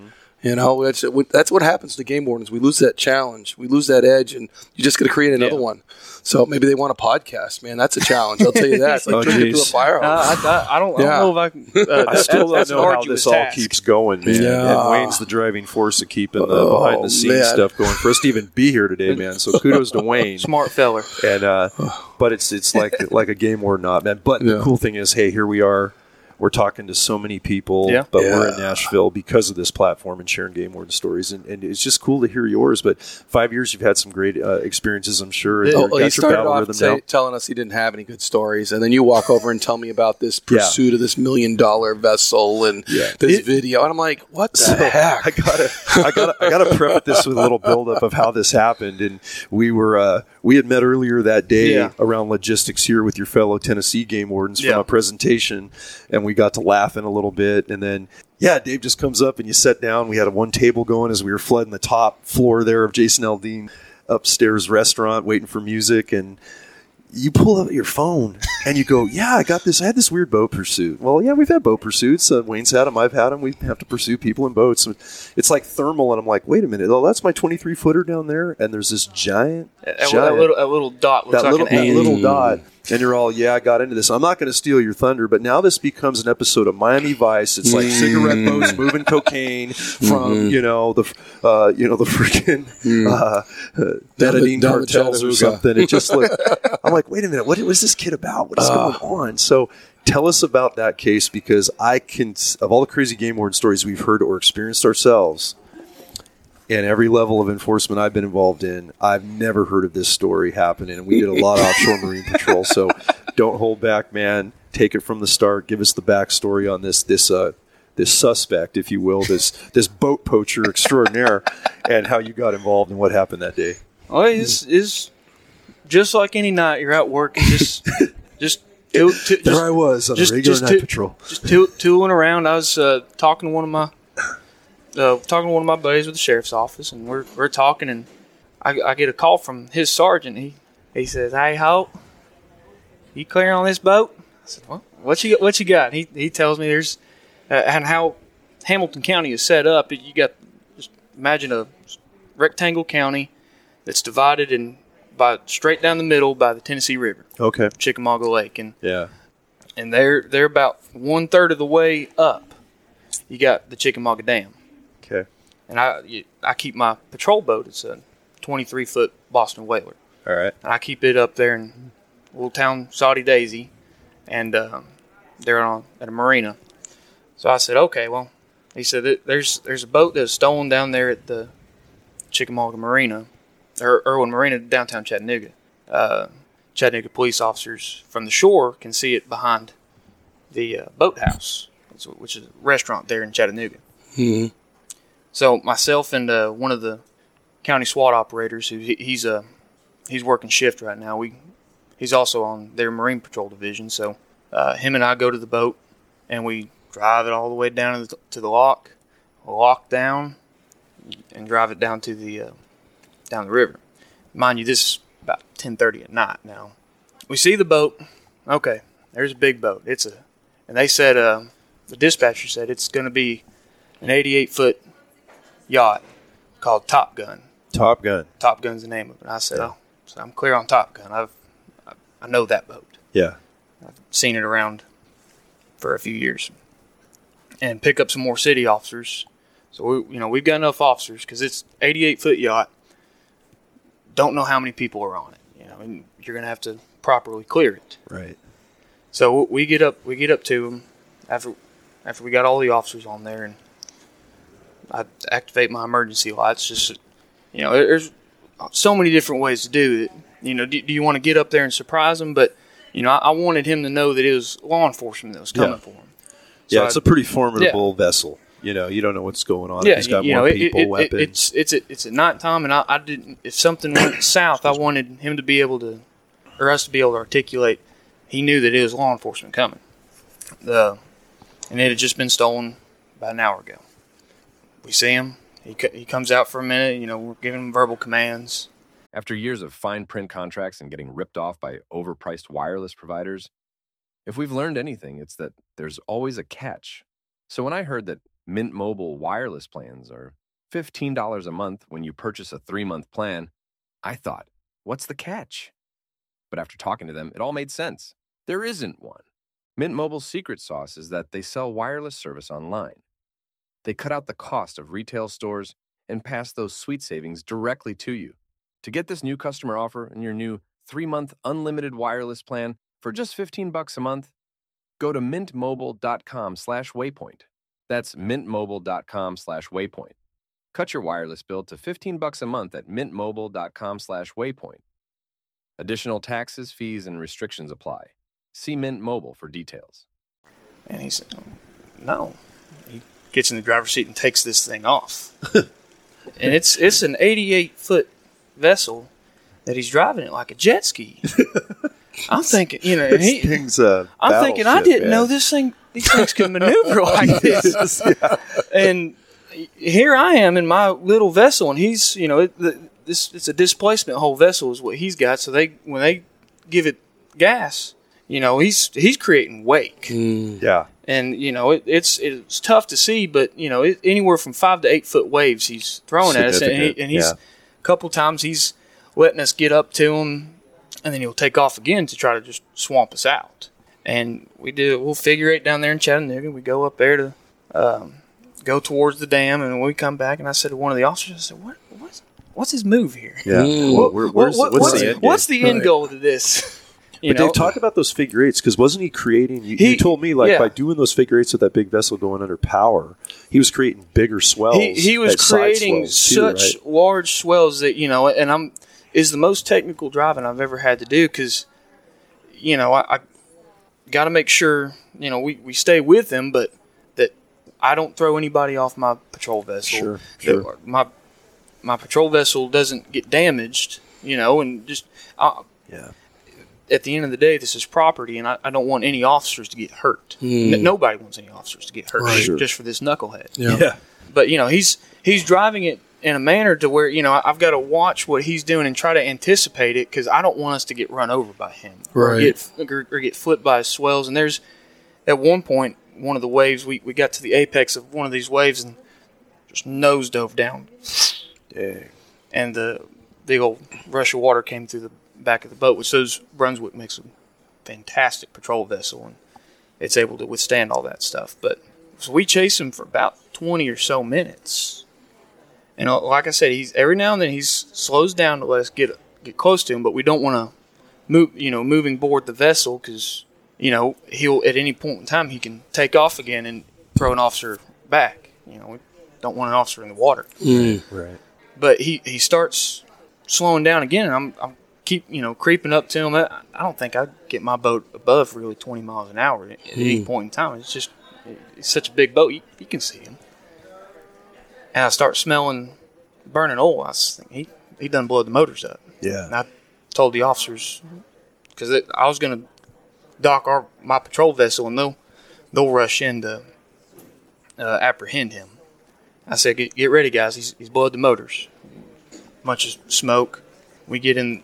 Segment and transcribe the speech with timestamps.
[0.44, 3.88] You know that's that's what happens to game wardens we lose that challenge we lose
[3.88, 5.60] that edge and you just got to create another Yeah.
[5.62, 5.82] one
[6.24, 9.08] so maybe they want a podcast man that's a challenge i'll tell you that it's
[9.08, 9.74] like Oh, drinking to a geez.
[9.74, 11.50] Uh, I, I, I don't, I don't know if I.
[11.50, 14.42] Can, uh, I still that's don't know how arduous this all keeps going, man.
[14.42, 14.82] Yeah.
[14.82, 18.10] And Wayne's the driving force of keeping the Oh, behind the scenes stuff going for
[18.10, 19.40] us to even be here today, man.
[19.40, 20.38] So kudos to Wayne.
[20.40, 21.04] Smart feller.
[21.24, 21.70] And uh,
[22.18, 24.22] but it's it's like like a game or not, man.
[24.24, 25.94] But the cool thing is, hey, here we are.
[26.42, 28.06] We're talking to so many people, Yeah.
[28.10, 31.64] but we're in Nashville because of this platform and sharing game warden stories, and, and
[31.64, 32.82] it's just cool to hear yours.
[32.82, 35.64] But five years, you've had some great uh, experiences, I'm sure.
[35.64, 38.72] and Oh, you've he started off say, telling us he didn't have any good stories,
[38.72, 40.58] and then you walk over and tell me about this Yeah.
[40.58, 43.12] pursuit of this million dollar vessel and Yeah.
[43.20, 45.28] this It- video, and I'm like, what the So, heck?
[45.28, 48.52] I gotta, I gotta, I gotta preface this with a little buildup of how this
[48.52, 49.00] happened.
[49.00, 49.20] And
[49.52, 51.92] we were, uh, we had met earlier that day Yeah.
[52.00, 55.70] around logistics here with your fellow Tennessee game wardens from a presentation,
[56.10, 57.70] and we got to laughing a little bit.
[57.70, 58.08] And then,
[58.40, 60.08] yeah, Dave just comes up and you sat down.
[60.08, 62.92] We had a one table going as we were flooding the top floor there of
[62.92, 63.70] Jason Aldean
[64.10, 66.38] upstairs restaurant, waiting for music and
[67.14, 69.82] you pull out your phone and you go, "Yeah, I got this.
[69.82, 72.32] I had this weird boat pursuit." Well, yeah, we've had boat pursuits.
[72.32, 72.98] Uh, Wayne's had them.
[72.98, 73.42] I've had them.
[73.42, 74.88] We have to pursue people in boats.
[75.36, 76.90] It's like thermal, and I'm like, "Wait a minute!
[76.90, 80.56] Oh, that's my 23 footer down there, and there's this giant, That, that giant little,
[80.56, 83.80] that little dot that like little, that little dot." And you're all, "Yeah, I got
[83.82, 84.10] into this.
[84.10, 87.14] I'm not going to steal your thunder, but now this becomes an episode of Miami
[87.14, 87.58] Vice.
[87.58, 91.04] It's like cigarette boats moving cocaine from you know the
[91.44, 92.66] uh, you know the freaking
[93.08, 93.44] uh,
[93.80, 96.36] uh, Medellin cartels or something." It just looked.
[96.84, 98.50] I'm like, wait a minute, what was this kid about?
[98.50, 99.38] What is going on?
[99.38, 99.70] So
[100.06, 103.86] tell us about that case because I can, of all the crazy game warden stories
[103.86, 105.56] we've heard or experienced ourselves,
[106.72, 110.52] and every level of enforcement I've been involved in, I've never heard of this story
[110.52, 110.98] happening.
[110.98, 112.90] And we did a lot of offshore marine patrol, so
[113.36, 114.54] don't hold back, man.
[114.72, 115.68] Take it from the start.
[115.68, 117.52] Give us the backstory on this this uh,
[117.98, 121.44] this suspect, if you will, this this boat poacher extraordinaire,
[121.90, 123.76] and how you got involved and what happened that day.
[124.08, 125.12] Well, it's, it's
[125.88, 127.86] just like any night you're out working, just
[128.40, 128.62] just
[128.94, 131.18] tool, t- There just, I was on just- a regular just night to- patrol.
[131.28, 132.48] just tool, tooling around.
[132.48, 133.90] I was uh, talking to one of my
[134.98, 137.90] uh, talking to one of my buddies with the sheriff's office, and we're we're talking,
[137.90, 138.06] and
[138.62, 140.38] I, I get a call from his sergeant.
[140.38, 140.56] He
[140.94, 141.90] he says, "Hey, Holt,
[143.14, 144.82] you clear on this boat?" I said, "What?
[145.02, 146.98] What you what you got?" He he tells me there's
[147.50, 148.16] uh, and how
[148.66, 149.92] Hamilton County is set up.
[149.92, 150.32] You got
[150.76, 151.68] just imagine a
[152.36, 153.30] rectangle county
[153.86, 154.78] that's divided in
[155.18, 157.70] by straight down the middle by the Tennessee River, Okay.
[157.78, 159.08] Chickamauga Lake, and Yeah.
[159.76, 162.54] and they're they're about one third of the way up.
[163.28, 164.54] You got the Chickamauga Dam.
[165.72, 167.66] And I I keep my patrol boat.
[167.66, 168.00] It's a
[168.42, 169.96] 23 foot Boston whaler,
[170.28, 170.54] All right.
[170.64, 171.92] and I keep it up there in
[172.34, 173.70] little town Soddy-Daisy,
[174.28, 174.86] and um,
[175.40, 176.58] they're on at a marina.
[177.38, 178.30] So I said, okay, well,
[178.76, 181.48] he said there's there's a boat that's stolen down there at the
[182.32, 183.28] Chickamauga Marina,
[183.80, 185.52] or Irwin Marina, downtown Chattanooga.
[185.90, 186.28] Uh,
[186.74, 189.72] Chattanooga police officers from the shore can see it behind
[190.52, 191.70] the uh, boathouse,
[192.18, 193.78] which is a restaurant there in Chattanooga.
[194.18, 194.52] Mhm.
[195.32, 197.00] So myself and uh, one of the
[197.64, 199.46] county SWAT operators, who he- he's a
[200.10, 201.18] he's working shift right now.
[201.18, 201.36] We
[201.98, 203.90] he's also on their Marine Patrol division.
[203.90, 204.18] So
[204.52, 205.78] uh, him and I go to the boat
[206.30, 208.92] and we drive it all the way down to the, to the lock,
[209.46, 210.36] lock down,
[211.32, 212.52] and drive it down to the uh,
[213.30, 213.80] down the river.
[214.34, 216.72] Mind you, this is about ten thirty at night now.
[217.28, 218.02] We see the boat.
[218.48, 218.82] Okay,
[219.14, 219.84] there's a big boat.
[219.86, 220.12] It's a,
[220.68, 221.44] and they said uh,
[221.88, 223.44] the dispatcher said it's going to be
[224.02, 224.82] an 88 foot
[225.72, 226.04] yacht
[226.60, 227.42] called Top Gun.
[227.72, 228.26] Top Gun.
[228.40, 229.22] Top Gun's the name of it.
[229.22, 231.12] And I said, oh, so I'm clear on Top Gun.
[231.12, 231.32] I've,
[231.88, 232.98] I, I know that boat.
[233.14, 233.36] Yeah.
[233.86, 234.84] I've seen it around
[235.78, 236.52] for a few years.
[237.62, 239.26] And pick up some more city officers.
[239.72, 242.70] So we, you know, we've got enough officers because it's 88 foot yacht.
[244.14, 245.62] Don't know how many people are on it.
[245.62, 247.98] You know, and you're gonna have to properly clear it.
[248.10, 248.38] Right.
[249.12, 250.84] So we get up, we get up to them
[251.30, 251.54] after
[252.06, 253.56] after we got all the officers on there, and
[254.92, 256.68] I activate my emergency lights.
[256.68, 257.00] Just
[257.54, 258.12] you know, there's
[258.72, 260.12] so many different ways to do it.
[260.42, 262.34] You know, do, do you want to get up there and surprise them?
[262.34, 262.56] But
[262.94, 265.52] you know, I, I wanted him to know that it was law enforcement that was
[265.52, 265.78] coming Yeah.
[265.78, 266.08] for him.
[266.70, 268.40] Yeah, it's I- a pretty formidable vessel.
[268.64, 269.88] You know, you don't know what's going on.
[269.88, 271.22] yeah, He's got you more know, it- people, it, it, weapons.
[271.22, 273.40] it's it's at, it's at nighttime, and I, I didn't.
[273.44, 276.00] If something went south, I wanted him to be able to,
[276.60, 277.80] or us to be able to articulate.
[278.28, 279.80] He knew that it was law enforcement coming.
[280.62, 280.98] The,
[281.72, 282.76] and it had just been stolen
[283.18, 283.80] about an hour ago.
[284.84, 285.38] We see him.
[285.64, 287.00] He he comes out for a minute.
[287.00, 288.70] You know, we're giving him verbal commands.
[289.14, 293.50] After years of fine print contracts and getting ripped off by overpriced wireless providers,
[294.26, 297.04] if we've learned anything, it's that there's always a catch.
[297.50, 300.34] So when I heard that Mint Mobile wireless plans are
[300.72, 303.50] $15 a month when you purchase a three month plan,
[304.04, 304.48] I thought,
[304.84, 305.74] what's the catch?
[306.50, 308.16] But after talking to them, it all made sense.
[308.48, 309.24] There isn't one.
[309.78, 313.02] Mint Mobile's secret sauce is that they sell wireless service online.
[313.84, 315.76] They cut out the cost of retail stores
[316.08, 318.36] and pass those sweet savings directly to you.
[318.84, 323.36] To get this new customer offer and your new 3-month unlimited wireless plan for just
[323.36, 324.30] 15 bucks a month,
[325.00, 327.42] go to mintmobile.com/waypoint.
[327.90, 330.14] That's mintmobile.com/waypoint.
[330.74, 334.82] Cut your wireless bill to 15 bucks a month at mintmobile.com/waypoint.
[335.80, 338.12] Additional taxes, fees and restrictions apply.
[338.54, 340.06] See Mint Mobile for details.
[340.88, 341.34] And he said,
[341.98, 342.36] "No."
[343.32, 345.34] He gets in the driver's seat and takes this thing off.
[345.56, 348.10] and it's it's an 88 foot
[348.58, 349.08] vessel
[349.64, 351.22] that he's driving it like a jet ski.
[352.30, 355.12] I'm thinking, you know, This he, thing's a I'm thinking I didn't man.
[355.12, 355.74] know this thing.
[355.94, 358.02] These things can maneuver like this.
[358.74, 359.16] And
[359.78, 363.48] here I am in my little vessel, and he's, you know, it, the, this it's
[363.48, 365.40] a displacement hull vessel is what he's got.
[365.40, 366.24] So they when they
[366.70, 366.98] give it
[367.38, 367.94] gas,
[368.28, 370.62] you know, he's he's creating wake, mm.
[370.62, 370.88] Yeah.
[371.08, 374.54] And you know it, it's it's tough to see, but you know it, anywhere from
[374.54, 377.34] five to eight foot waves he's throwing at us, and, he, and he's yeah.
[377.34, 378.74] a couple times he's
[379.16, 380.54] letting us get up to him,
[381.04, 383.70] and then he'll take off again to try to just swamp us out.
[384.06, 386.50] And we do we'll figure eight down there in Chattanooga.
[386.52, 387.34] We go up there to
[387.76, 388.16] um,
[388.64, 390.40] go towards the dam, and we come back.
[390.40, 392.22] And I said to one of the officers, I said, "What what's
[392.54, 393.38] what's his move here?
[393.46, 393.62] Yeah.
[393.92, 395.84] What- Where- what- where's- what- what's, what's, the end what's the end Right.
[395.86, 396.80] goal to this?"
[397.22, 399.64] You But know, Dave, talk about those figure eights because wasn't he creating?
[399.64, 400.58] You, He- you told me like yeah.
[400.58, 403.16] by doing those figure eights with that big vessel going under power,
[403.50, 404.76] he was creating bigger swells.
[404.78, 406.86] he, he was creating swells, too, such right?
[406.86, 408.72] large swells that you know and i'm
[409.14, 411.66] is the most technical driving i've ever had to do because
[412.56, 413.20] you know i, I
[414.10, 416.74] got to make sure you know we, we stay with them but
[417.18, 417.36] that
[417.82, 420.78] i don't throw anybody off my patrol vessel Sure, sure.
[420.86, 421.06] my
[421.84, 425.06] my patrol vessel doesn't get damaged you know and just
[425.38, 426.12] I, Yeah.
[426.92, 429.24] At the end of the day, this is property, and I, I don't want any
[429.24, 430.38] officers to get hurt.
[430.42, 430.84] N- hmm.
[430.84, 432.34] nobody wants any officers to get hurt Right.
[432.36, 432.58] just, Sure.
[432.58, 433.78] just for this knucklehead Yeah.
[433.80, 433.96] Yeah.
[434.34, 437.42] but you know he's he's driving it in a manner to where you know I-
[437.46, 440.58] I've got to watch what he's doing and try to anticipate it because I don't
[440.58, 442.42] want us to get run over by him or Right.
[442.78, 444.28] get or, or get flipped by his swells.
[444.28, 444.60] And there's
[445.26, 448.26] at one point one of the waves we, we got to the apex of one
[448.26, 448.96] of these waves and
[449.72, 450.88] just nose dove down
[451.74, 452.10] Dang.
[452.52, 453.02] and the
[453.46, 455.12] big old rush of water came through the
[455.44, 457.24] back of the boat, which shows Brunswick makes a
[457.86, 459.36] fantastic patrol vessel and
[460.00, 461.56] it's able to withstand all that stuff.
[461.62, 461.82] But
[462.18, 465.06] so we chase him for about twenty or so minutes,
[465.98, 468.82] and uh, like I said, he's every now and then he slows down to let
[468.82, 469.12] us get
[469.44, 470.76] get close to him, but we don't want to
[471.28, 473.46] move, you know, moving board the vessel because
[473.78, 476.84] you know he'll at any point in time he can take off again and
[477.18, 478.50] throw an officer back.
[478.68, 479.00] You know, we
[479.42, 480.46] don't want an officer in the water.
[481.12, 481.38] Right.
[481.80, 483.04] But he, he starts
[483.48, 486.36] slowing down again, and I'm, I'm keep you know creeping up to him.
[486.36, 489.72] I, I don't think I'd get my boat above really 20 miles an hour at,
[489.72, 490.80] at any point in time.
[490.80, 491.10] It's just
[491.76, 493.38] it's such a big boat, you, you can see him.
[494.94, 495.94] And I start smelling
[496.46, 497.04] burning oil.
[497.04, 497.68] I thinking, he
[498.00, 499.00] he done blowed the motors up.
[499.22, 499.46] Yeah.
[499.46, 499.66] And I
[500.14, 501.02] told the officers
[501.70, 502.68] because I was going to
[503.40, 505.18] dock our my patrol vessel, and they'll
[505.74, 506.64] they'll rush in to
[507.78, 508.70] uh, apprehend him.
[509.48, 510.56] I said, get, get ready, guys.
[510.56, 511.68] He's, he's blowed the motors.
[512.64, 513.64] Bunch of smoke.
[514.08, 514.64] We get in,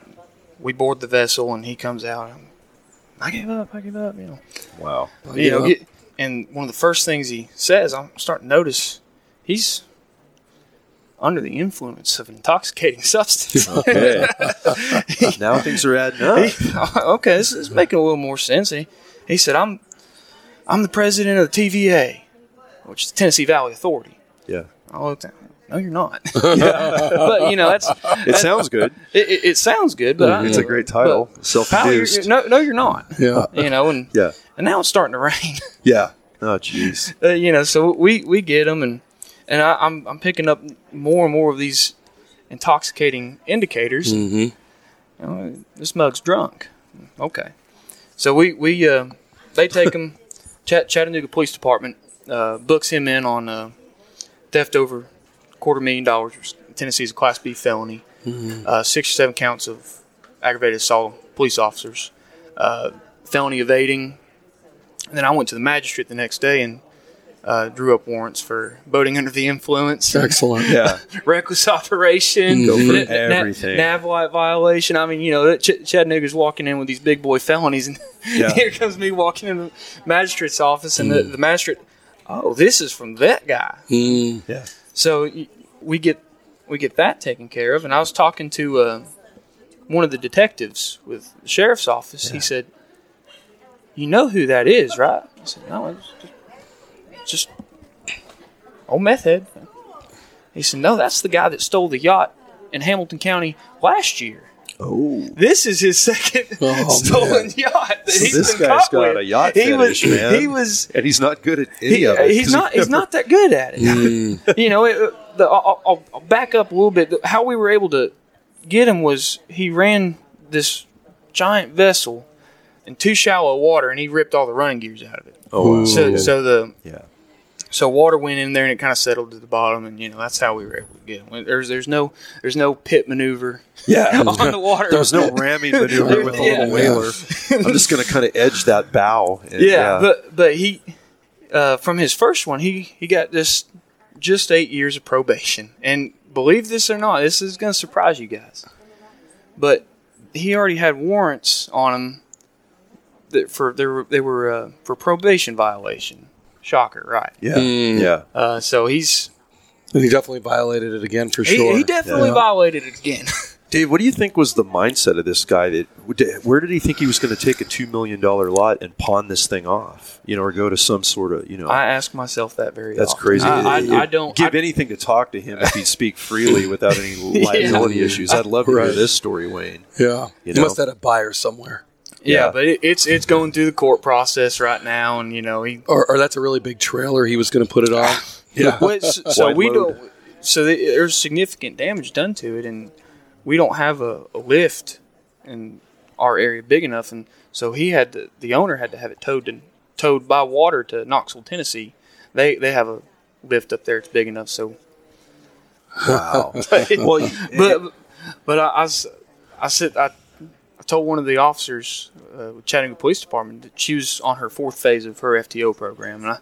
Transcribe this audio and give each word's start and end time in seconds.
we 0.60 0.74
board 0.74 1.00
the 1.00 1.08
vessel, 1.08 1.54
and 1.54 1.66
he 1.66 1.76
comes 1.76 2.04
out. 2.06 2.30
I'm, 2.32 2.48
I 3.20 3.32
give 3.32 3.50
up. 3.50 3.74
I 3.74 3.82
give 3.82 3.96
up. 3.96 4.16
You 4.18 4.28
know. 4.28 4.40
Wow. 4.80 5.10
You 5.34 5.52
know. 5.52 5.68
Get, 5.68 5.88
and 6.20 6.48
one 6.52 6.64
of 6.64 6.68
the 6.68 6.78
first 6.78 7.06
things 7.06 7.30
he 7.30 7.50
says, 7.56 7.94
I'm 7.94 8.10
starting 8.18 8.50
to 8.50 8.56
notice 8.56 9.02
he's 9.44 9.84
under 11.20 11.42
the 11.42 11.58
influence 11.58 12.20
of 12.20 12.30
an 12.30 12.36
intoxicating 12.36 13.02
substance. 13.04 13.68
Okay. 13.78 14.28
now 15.40 15.60
things 15.60 15.86
are 15.86 15.96
adding 15.96 16.22
up. 16.22 16.38
He- 16.50 16.72
okay, 17.00 17.38
this 17.38 17.52
is 17.52 17.70
making 17.72 18.00
a 18.00 18.02
little 18.02 18.18
more 18.18 18.38
sense. 18.38 18.70
He, 18.72 18.88
he 19.28 19.38
said, 19.38 19.56
"I'm, 19.56 19.80
I'm 20.68 20.84
the 20.84 20.90
president 20.90 21.40
of 21.40 21.52
the 21.52 21.70
TVA, 21.70 22.22
which 22.86 23.04
is 23.06 23.12
the 23.12 23.18
Tennessee 23.18 23.46
Valley 23.46 23.74
Authority." 23.74 24.18
Yeah. 24.48 24.64
I 24.92 25.04
looked 25.04 25.26
at, 25.26 25.34
no, 25.70 25.78
you're 25.78 25.92
not. 25.92 26.22
but 26.34 27.50
you 27.50 27.56
know, 27.56 27.70
that's 27.70 27.90
It 28.28 28.36
sounds 28.38 28.70
good. 28.70 28.94
it, 29.14 29.28
it, 29.30 29.46
it 29.46 29.58
sounds 29.58 29.96
good, 29.96 30.18
but 30.18 30.30
I, 30.32 30.46
It's 30.46 30.58
a 30.58 30.64
great 30.64 30.88
title. 30.88 31.30
Self-produced. 31.42 32.28
no, 32.28 32.42
no, 32.48 32.58
you're 32.60 32.74
not. 32.74 33.06
Yeah. 33.20 33.46
You 33.54 33.70
know, 33.70 33.90
and 33.90 34.08
Yeah. 34.14 34.32
and 34.58 34.66
now 34.66 34.80
it's 34.80 34.90
starting 34.90 35.14
to 35.14 35.20
rain. 35.20 35.58
Yeah. 35.84 36.12
Oh, 36.42 36.60
jeez. 36.60 37.14
uh, 37.24 37.30
you 37.30 37.52
know, 37.52 37.64
so 37.64 37.92
we 37.92 38.24
we 38.24 38.42
get 38.42 38.66
them, 38.66 38.84
and 38.84 39.02
and 39.48 39.62
I, 39.62 39.76
I'm 39.80 40.06
I'm 40.08 40.20
picking 40.20 40.48
up 40.48 40.62
more 40.92 41.26
and 41.26 41.34
more 41.34 41.52
of 41.52 41.58
these 41.58 41.96
intoxicating 42.50 43.40
indicators. 43.48 44.14
Mm-hmm. 44.14 44.38
You 44.38 44.52
know, 45.20 45.56
this 45.76 45.96
mug's 45.96 46.20
drunk. 46.20 46.68
Okay, 47.20 47.52
so 48.16 48.34
we 48.34 48.54
we 48.54 48.88
uh, 48.88 49.08
they 49.56 49.68
take 49.68 49.94
him. 49.96 50.16
Chat, 50.66 50.90
Chattanooga 50.90 51.28
Police 51.30 51.54
Department 51.54 51.96
uh, 52.30 52.58
books 52.58 52.90
him 52.90 53.08
in 53.08 53.26
on 53.26 53.48
uh, 53.48 53.72
theft 54.52 54.76
over 54.76 55.06
quarter 55.60 55.82
million 55.82 56.04
dollars. 56.04 56.36
which 56.38 56.54
Tennessee's 56.76 57.12
a 57.12 57.14
Class 57.14 57.40
B 57.40 57.54
felony. 57.54 58.04
Uh, 58.66 58.84
six 58.84 59.10
or 59.10 59.14
seven 59.14 59.34
counts 59.34 59.68
of 59.68 60.00
aggravated 60.44 60.76
assault 60.76 61.14
on 61.14 61.20
police 61.36 61.58
officers, 61.58 62.12
uh, 62.58 62.92
felony 63.24 63.60
evading. 63.62 64.18
And 65.08 65.18
then 65.18 65.24
I 65.24 65.32
went 65.32 65.48
to 65.50 65.56
the 65.56 65.62
magistrate 65.62 66.10
the 66.10 66.16
next 66.16 66.42
day 66.42 66.62
and 66.62 66.82
uh, 67.46 67.70
drew 67.70 67.96
up 67.96 68.06
warrants 68.06 68.42
for 68.42 68.80
boating 68.86 69.18
under 69.18 69.32
the 69.32 69.48
influence, 69.48 70.14
Excellent. 70.14 70.68
Yeah. 70.68 71.00
reckless 71.26 71.66
operation, 71.70 72.66
Go 72.66 72.76
for 72.76 72.92
na- 72.92 73.04
na- 73.06 73.36
everything. 73.36 73.78
nav 73.78 74.04
light 74.04 74.32
violation. 74.32 74.98
I 74.98 75.06
mean, 75.06 75.22
you 75.22 75.32
know, 75.32 75.56
Ch- 75.56 75.86
Chattanooga's 75.86 76.36
walking 76.36 76.68
in 76.68 76.78
with 76.80 76.90
these 76.90 77.00
big 77.00 77.22
boy 77.22 77.40
felonies, 77.40 77.88
and 77.88 77.98
Yeah. 78.28 78.54
here 78.54 78.72
comes 78.72 78.98
me 78.98 79.12
walking 79.12 79.48
in 79.48 79.58
the 79.58 79.72
magistrate's 80.06 80.60
office, 80.60 81.00
and 81.00 81.10
the, 81.10 81.24
the 81.24 81.38
magistrate, 81.38 81.78
oh, 82.28 82.54
this 82.54 82.82
is 82.82 82.92
from 82.92 83.16
that 83.16 83.48
guy. 83.48 83.78
Mm. 83.90 84.42
Yeah. 84.50 84.66
So 84.98 85.32
we 85.80 86.00
get 86.00 86.24
we 86.68 86.80
get 86.80 86.96
that 86.96 87.22
taken 87.22 87.50
care 87.50 87.76
of, 87.76 87.86
and 87.86 87.94
I 87.94 88.00
was 88.00 88.12
talking 88.12 88.50
to 88.50 88.80
uh, 88.80 89.06
one 89.86 90.04
of 90.04 90.10
the 90.10 90.18
detectives 90.18 90.98
with 91.06 91.40
the 91.40 91.48
sheriff's 91.48 91.88
office. 91.88 92.32
He 92.32 92.40
said, 92.40 92.66
"You 93.94 94.08
know 94.08 94.30
who 94.30 94.48
that 94.48 94.68
is, 94.68 94.98
right?" 94.98 95.22
I 95.40 95.46
said, 95.46 95.70
"No, 95.70 95.86
it's 95.86 96.14
just, 97.28 97.28
just 97.28 97.50
old 98.90 99.04
meth 99.04 99.26
head." 99.26 99.46
He 100.56 100.64
said, 100.64 100.80
"No, 100.80 100.98
that's 100.98 101.22
the 101.22 101.30
guy 101.30 101.48
that 101.48 101.62
stole 101.62 101.90
the 101.90 102.00
yacht 102.00 102.36
in 102.72 102.82
Hamilton 102.82 103.20
County 103.20 103.56
last 103.84 104.20
year. 104.20 104.47
Oh. 104.80 105.28
This 105.34 105.66
is 105.66 105.80
his 105.80 105.98
second 105.98 106.58
Oh, 106.62 106.90
stolen 106.90 107.50
yacht 107.58 108.06
that 108.06 108.10
So 108.12 108.24
he's 108.26 108.34
this 108.34 108.52
been 108.56 108.68
guy's 108.68 108.82
caught 108.84 108.92
got 108.92 109.08
with. 109.10 109.18
a 109.18 109.24
yacht 109.24 109.56
he 109.56 109.62
fetish, 109.72 110.04
was, 110.06 110.16
man. 110.16 110.40
He 110.40 110.48
was 110.48 110.90
And 110.94 111.06
he's 111.06 111.20
not 111.20 111.42
good 111.42 111.60
at 111.60 111.68
any 111.82 111.96
he- 111.98 112.04
of 112.06 112.18
it. 112.20 112.32
He's 112.32 112.52
not. 112.52 112.74
He's 112.74 112.88
never- 112.88 113.00
not 113.02 113.12
that 113.14 113.28
good 113.28 113.54
at 113.54 113.74
it. 113.74 113.80
Mm. 113.82 114.58
you 114.58 114.70
know, 114.70 114.86
it, 114.86 114.98
the, 115.38 115.46
I'll, 115.46 115.82
I'll, 115.86 116.04
I'll 116.14 116.20
back 116.22 116.54
up 116.54 116.72
a 116.72 116.76
little 116.76 116.92
bit. 116.92 117.12
How 117.24 117.44
we 117.44 117.56
were 117.56 117.70
able 117.72 117.90
to 117.90 118.12
get 118.70 118.88
him 118.88 119.02
was 119.02 119.40
he 119.50 119.70
ran 119.72 120.18
this 120.52 120.86
giant 121.34 121.74
vessel 121.74 122.28
in 122.86 122.96
too 122.96 123.16
shallow 123.16 123.56
water, 123.58 123.90
and 123.90 124.00
he 124.00 124.08
ripped 124.08 124.36
all 124.36 124.46
the 124.46 124.54
running 124.54 124.80
gears 124.80 125.02
out 125.04 125.20
of 125.20 125.28
it. 125.28 125.36
Oh, 125.52 125.80
wow. 125.80 125.86
So, 125.86 126.18
so 126.18 126.42
the 126.44 126.74
yeah. 126.84 127.02
So 127.70 127.90
water 127.90 128.18
went 128.18 128.40
in 128.40 128.54
there, 128.54 128.64
and 128.64 128.72
it 128.72 128.78
kind 128.80 128.92
of 128.92 128.98
settled 128.98 129.32
to 129.32 129.40
the 129.40 129.48
bottom, 129.48 129.86
and 129.86 130.00
you 130.00 130.10
know 130.10 130.18
that's 130.18 130.40
how 130.40 130.56
we 130.56 130.66
were 130.66 130.78
able 130.78 130.94
to 130.96 131.06
get 131.06 131.22
him. 131.28 131.46
There's 131.46 131.68
there's 131.68 131.88
no 131.88 132.14
there's 132.42 132.56
no 132.56 132.76
pit 132.76 133.08
maneuver 133.08 133.62
Yeah. 133.88 134.24
on 134.40 134.52
the 134.52 134.60
water. 134.60 134.90
There's 134.92 135.14
no 135.14 135.30
ramming 135.34 135.72
maneuver 135.74 136.24
with 136.24 136.36
a 136.36 136.44
Yeah. 136.44 136.60
little 136.66 136.74
whaler. 136.74 137.06
I'm 137.52 137.74
just 137.74 137.90
going 137.90 138.04
to 138.04 138.10
kind 138.12 138.26
of 138.26 138.36
edge 138.36 138.66
that 138.66 138.92
bow. 138.92 139.42
and- 139.52 139.62
yeah, 139.62 140.00
but 140.00 140.36
but 140.36 140.56
he 140.56 140.82
uh, 141.54 141.78
from 141.78 141.98
his 141.98 142.14
first 142.14 142.48
one, 142.48 142.60
he 142.60 142.82
he 142.82 143.08
got 143.08 143.32
this 143.32 143.66
just 144.20 144.52
eight 144.52 144.70
years 144.70 144.98
of 144.98 145.06
probation, 145.06 145.72
and 145.84 146.14
believe 146.34 146.70
this 146.70 146.90
or 146.90 146.98
not, 146.98 147.20
this 147.22 147.42
is 147.42 147.56
going 147.58 147.72
to 147.72 147.78
surprise 147.78 148.20
you 148.20 148.28
guys. 148.28 148.66
But 149.58 149.86
he 150.34 150.56
already 150.56 150.76
had 150.78 150.98
warrants 150.98 151.68
on 151.70 151.94
him 151.94 152.22
that 153.30 153.50
for 153.52 153.74
they 153.74 153.86
were 153.86 154.06
they 154.10 154.22
were 154.22 154.52
uh, 154.52 154.72
for 154.84 154.96
probation 154.96 155.56
violation. 155.56 156.30
Shocker, 156.68 157.06
right? 157.08 157.32
yeah, 157.42 157.56
Mm. 157.56 158.02
yeah. 158.02 158.22
Uh, 158.36 158.60
so 158.60 158.88
he's 158.88 159.30
And 159.94 160.04
he 160.04 160.10
definitely 160.10 160.40
violated 160.42 160.94
it 160.94 161.04
again 161.04 161.30
for 161.30 161.44
he, 161.44 161.56
sure. 161.56 161.78
he 161.78 161.84
definitely 161.84 162.28
Yeah. 162.28 162.34
violated 162.36 162.84
it 162.84 163.00
again. 163.00 163.26
Dave, 163.70 163.90
what 163.92 164.00
do 164.00 164.06
you 164.06 164.14
think 164.14 164.38
was 164.38 164.54
the 164.54 164.64
mindset 164.64 165.20
of 165.20 165.26
this 165.26 165.44
guy? 165.44 165.70
That 165.70 165.88
where 166.44 166.62
did 166.62 166.70
he 166.70 166.80
think 166.80 167.00
he 167.00 167.06
was 167.06 167.20
going 167.20 167.36
to 167.36 167.42
take 167.46 167.60
a 167.60 167.66
two 167.66 167.86
million 167.86 168.22
dollar 168.22 168.50
lot 168.50 168.78
and 168.82 168.98
pawn 168.98 169.28
this 169.28 169.46
thing 169.46 169.68
off? 169.68 170.22
You 170.26 170.38
know, 170.38 170.44
or 170.44 170.54
go 170.54 170.70
to 170.70 170.78
some 170.78 171.04
sort 171.04 171.34
of 171.34 171.50
you 171.52 171.58
know. 171.58 171.68
I 171.68 171.86
ask 171.88 172.14
myself 172.14 172.56
that 172.58 172.74
very. 172.74 172.96
that's 172.96 173.12
often. 173.12 173.26
crazy. 173.26 173.46
I, 173.46 173.80
I, 173.80 174.02
I 174.04 174.06
don't 174.06 174.36
give 174.38 174.56
I, 174.56 174.58
anything 174.58 174.88
to 174.90 174.96
talk 174.98 175.34
to 175.34 175.42
him 175.42 175.60
if 175.60 175.74
he'd 175.74 175.86
speak 175.88 176.18
freely 176.18 176.66
without 176.68 176.98
any 176.98 177.16
liability 177.46 178.02
issues. 178.02 178.32
I'd 178.34 178.46
love 178.46 178.68
to 178.68 178.72
hear 178.72 178.92
this 178.94 179.12
story, 179.12 179.48
Wayne. 179.48 179.84
Yeah. 180.00 180.28
You 180.46 180.54
he 180.54 180.54
know? 180.54 180.62
must 180.62 180.78
have 180.78 180.88
had 180.88 180.94
a 180.96 181.00
buyer 181.00 181.34
somewhere. 181.34 181.84
Yeah, 182.24 182.46
yeah. 182.46 182.52
but 182.52 182.66
it, 182.66 182.80
it's 182.84 183.06
it's 183.08 183.26
going 183.26 183.52
through 183.52 183.66
the 183.66 183.72
court 183.72 184.02
process 184.02 184.60
right 184.60 184.84
now, 184.84 185.20
and 185.20 185.34
you 185.34 185.42
know 185.42 185.64
he 185.64 185.82
Or, 185.88 186.06
or 186.10 186.18
that's 186.18 186.36
a 186.36 186.42
really 186.42 186.60
big 186.60 186.80
trailer 186.80 187.26
he 187.26 187.38
was 187.38 187.50
going 187.50 187.66
to 187.66 187.72
put 187.72 187.84
it 187.84 187.94
on. 187.94 188.16
Yeah. 188.54 188.78
Well, 188.82 189.00
so 189.02 189.52
we 189.54 189.70
load. 189.70 189.98
don't. 190.00 190.12
So 190.42 190.64
there's 190.66 191.16
significant 191.16 191.78
damage 191.78 192.14
done 192.14 192.34
to 192.36 192.58
it, 192.58 192.66
and 192.66 192.92
we 193.46 193.58
don't 193.58 193.76
have 193.76 194.02
a, 194.02 194.24
a 194.34 194.40
lift 194.40 195.00
in 195.46 195.80
our 196.18 196.38
area 196.38 196.64
big 196.64 196.84
enough, 196.84 197.12
and 197.12 197.26
so 197.52 197.74
he 197.74 197.90
had 197.92 198.14
to, 198.14 198.30
the 198.40 198.54
owner 198.54 198.78
had 198.78 198.92
to 198.92 198.98
have 198.98 199.12
it 199.12 199.22
towed 199.22 199.48
and 199.48 199.62
towed 199.98 200.28
by 200.28 200.42
water 200.44 200.84
to 200.86 201.06
Knoxville, 201.06 201.44
Tennessee. 201.44 201.94
They 202.34 202.56
they 202.56 202.72
have 202.72 202.88
a 202.88 203.02
lift 203.44 203.72
up 203.74 203.86
there. 203.86 203.98
It's 203.98 204.08
big 204.08 204.28
enough, 204.28 204.50
so. 204.50 204.76
Wow. 206.08 206.54
But, 206.70 206.90
well, 207.00 207.30
but 207.58 207.94
but 208.46 208.60
I, 208.60 208.68
I, 208.68 208.84
s- 208.84 209.08
I 209.60 209.68
said 209.68 209.96
I, 209.98 210.12
I 210.80 210.84
told 210.84 211.08
one 211.08 211.18
of 211.20 211.26
the 211.26 211.38
officers 211.38 212.12
uh, 212.38 212.54
with 212.54 212.66
Chattanooga 212.66 213.00
Police 213.00 213.20
Department 213.22 213.64
that 213.64 213.80
she 213.80 213.96
was 213.96 214.22
on 214.22 214.38
her 214.38 214.50
fourth 214.50 214.78
phase 214.80 215.06
of 215.06 215.20
her 215.20 215.32
FTO 215.42 215.76
program, 215.76 216.24
and 216.24 216.32
I 216.34 216.38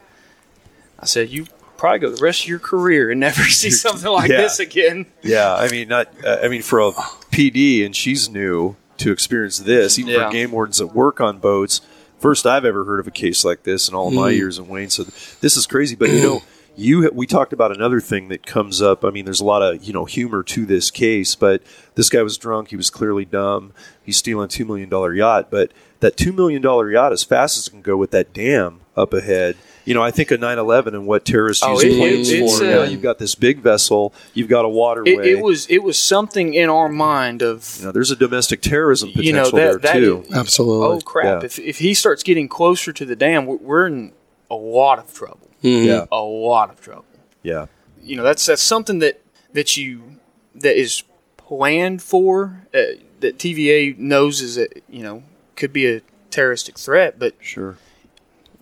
I 1.00 1.06
said 1.06 1.30
you 1.30 1.48
probably 1.78 2.00
go 2.00 2.10
the 2.10 2.24
rest 2.24 2.44
of 2.44 2.50
your 2.50 2.60
career 2.60 3.12
and 3.12 3.20
never 3.20 3.44
see 3.46 3.70
something 3.86 4.10
like 4.12 4.30
Yeah. 4.30 4.42
this 4.42 4.60
again. 4.60 5.06
Yeah, 5.24 5.54
I 5.54 5.70
mean, 5.70 5.88
not. 5.88 6.10
Uh, 6.24 6.40
I 6.44 6.48
mean, 6.48 6.62
for 6.62 6.80
a 6.80 6.92
PD, 7.32 7.86
and 7.86 7.96
she's 7.96 8.30
new 8.30 8.76
to 8.98 9.12
experience 9.12 9.60
this. 9.60 10.00
Even 10.00 10.14
Yeah. 10.14 10.28
for 10.28 10.32
game 10.34 10.52
wardens 10.52 10.78
that 10.78 10.88
work 10.88 11.20
on 11.22 11.40
boats, 11.40 11.82
first 12.20 12.46
I've 12.46 12.66
ever 12.66 12.86
heard 12.86 13.00
of 13.00 13.08
a 13.08 13.12
case 13.12 13.44
like 13.46 13.64
this 13.64 13.88
in 13.90 13.96
all 13.96 14.08
of 14.10 14.14
my 14.14 14.30
years 14.30 14.58
in 14.58 14.68
Wayne. 14.68 14.90
So 14.90 15.04
this 15.42 15.58
is 15.58 15.66
crazy. 15.68 15.96
But 15.96 16.10
you 16.10 16.22
know, 16.22 16.42
you 16.78 17.10
we 17.14 17.26
talked 17.28 17.54
about 17.54 17.76
another 17.76 18.00
thing 18.00 18.28
that 18.30 18.46
comes 18.46 18.82
up. 18.82 19.04
I 19.06 19.10
mean, 19.10 19.26
there's 19.26 19.40
a 19.42 19.46
lot 19.46 19.62
of 19.62 19.84
you 19.84 19.94
know 19.94 20.06
humor 20.06 20.44
to 20.44 20.66
this 20.66 20.92
case, 20.92 21.36
but 21.36 21.62
this 21.96 22.10
guy 22.10 22.22
was 22.24 22.38
drunk. 22.38 22.70
He 22.70 22.76
was 22.76 22.90
clearly 22.90 23.26
dumb. 23.26 23.74
He's 24.04 24.18
stealing 24.18 24.46
a 24.46 24.48
two 24.48 24.66
million 24.66 24.90
dollar 24.90 25.14
yacht, 25.14 25.48
but 25.50 25.72
that 26.02 26.18
two 26.18 26.34
million 26.34 26.62
dollar 26.62 26.90
yacht, 26.92 27.12
as 27.14 27.24
fast 27.24 27.58
as 27.58 27.68
it 27.68 27.72
can 27.72 27.82
go 27.82 27.98
with 27.98 28.12
that 28.12 28.34
dam 28.34 28.82
up 28.96 29.14
ahead. 29.14 29.56
You 29.86 29.94
know, 29.94 30.02
I 30.02 30.10
think 30.10 30.32
of 30.32 30.40
9/11 30.40 30.88
and 30.88 31.06
what 31.06 31.26
terrorists 31.26 31.64
Oh, 31.64 31.74
use 31.74 31.84
it- 31.84 31.98
planes 31.98 32.32
it- 32.32 32.40
for. 32.40 32.64
uh, 32.66 32.70
now 32.70 32.84
you've 32.84 33.04
got 33.04 33.20
this 33.20 33.36
big 33.36 33.60
vessel. 33.60 34.14
You've 34.34 34.48
got 34.50 34.66
a 34.66 34.70
waterway. 34.70 35.12
It, 35.12 35.26
it 35.26 35.42
was 35.44 35.68
it 35.68 35.84
was 35.84 36.00
something 36.00 36.56
in 36.56 36.70
our 36.72 36.90
mind 36.90 37.44
of 37.44 37.76
You 37.80 37.86
know, 37.86 37.92
there's 37.92 38.10
a 38.10 38.16
domestic 38.16 38.62
terrorism 38.62 39.10
potential 39.10 39.26
you 39.26 39.34
know 39.34 39.44
potential 39.52 39.58
that 39.74 39.82
there 39.94 39.94
that 39.94 40.00
too. 40.00 40.36
Absolutely. 40.36 40.88
oh 40.98 41.02
crap! 41.02 41.42
Yeah. 41.44 41.46
If 41.46 41.60
if 41.60 41.78
he 41.80 41.94
starts 41.94 42.24
getting 42.24 42.48
closer 42.48 42.92
to 42.94 43.06
the 43.06 43.16
dam, 43.16 43.46
we're- 43.46 43.60
we're 43.62 43.86
in 43.86 44.14
a 44.50 44.56
lot 44.56 44.98
of 44.98 45.14
trouble. 45.14 45.45
Yeah. 45.62 46.06
a 46.12 46.22
lot 46.22 46.70
of 46.70 46.80
trouble. 46.82 47.06
Yeah. 47.44 47.68
You 48.02 48.16
know, 48.18 48.24
that's 48.24 48.46
that's 48.46 48.62
something 48.62 49.00
that 49.00 49.22
that 49.54 49.78
you 49.78 50.18
that 50.56 50.76
is 50.80 51.04
planned 51.38 52.02
for. 52.04 52.68
Uh, 52.74 52.98
that 53.22 53.38
TVA 53.40 53.98
knows 53.98 54.42
is 54.42 54.56
that 54.56 54.84
you 54.90 55.02
know 55.04 55.24
could 55.56 55.72
be 55.74 55.88
a 55.88 56.02
terroristic 56.30 56.78
threat, 56.78 57.18
but 57.18 57.34
Sure. 57.40 57.78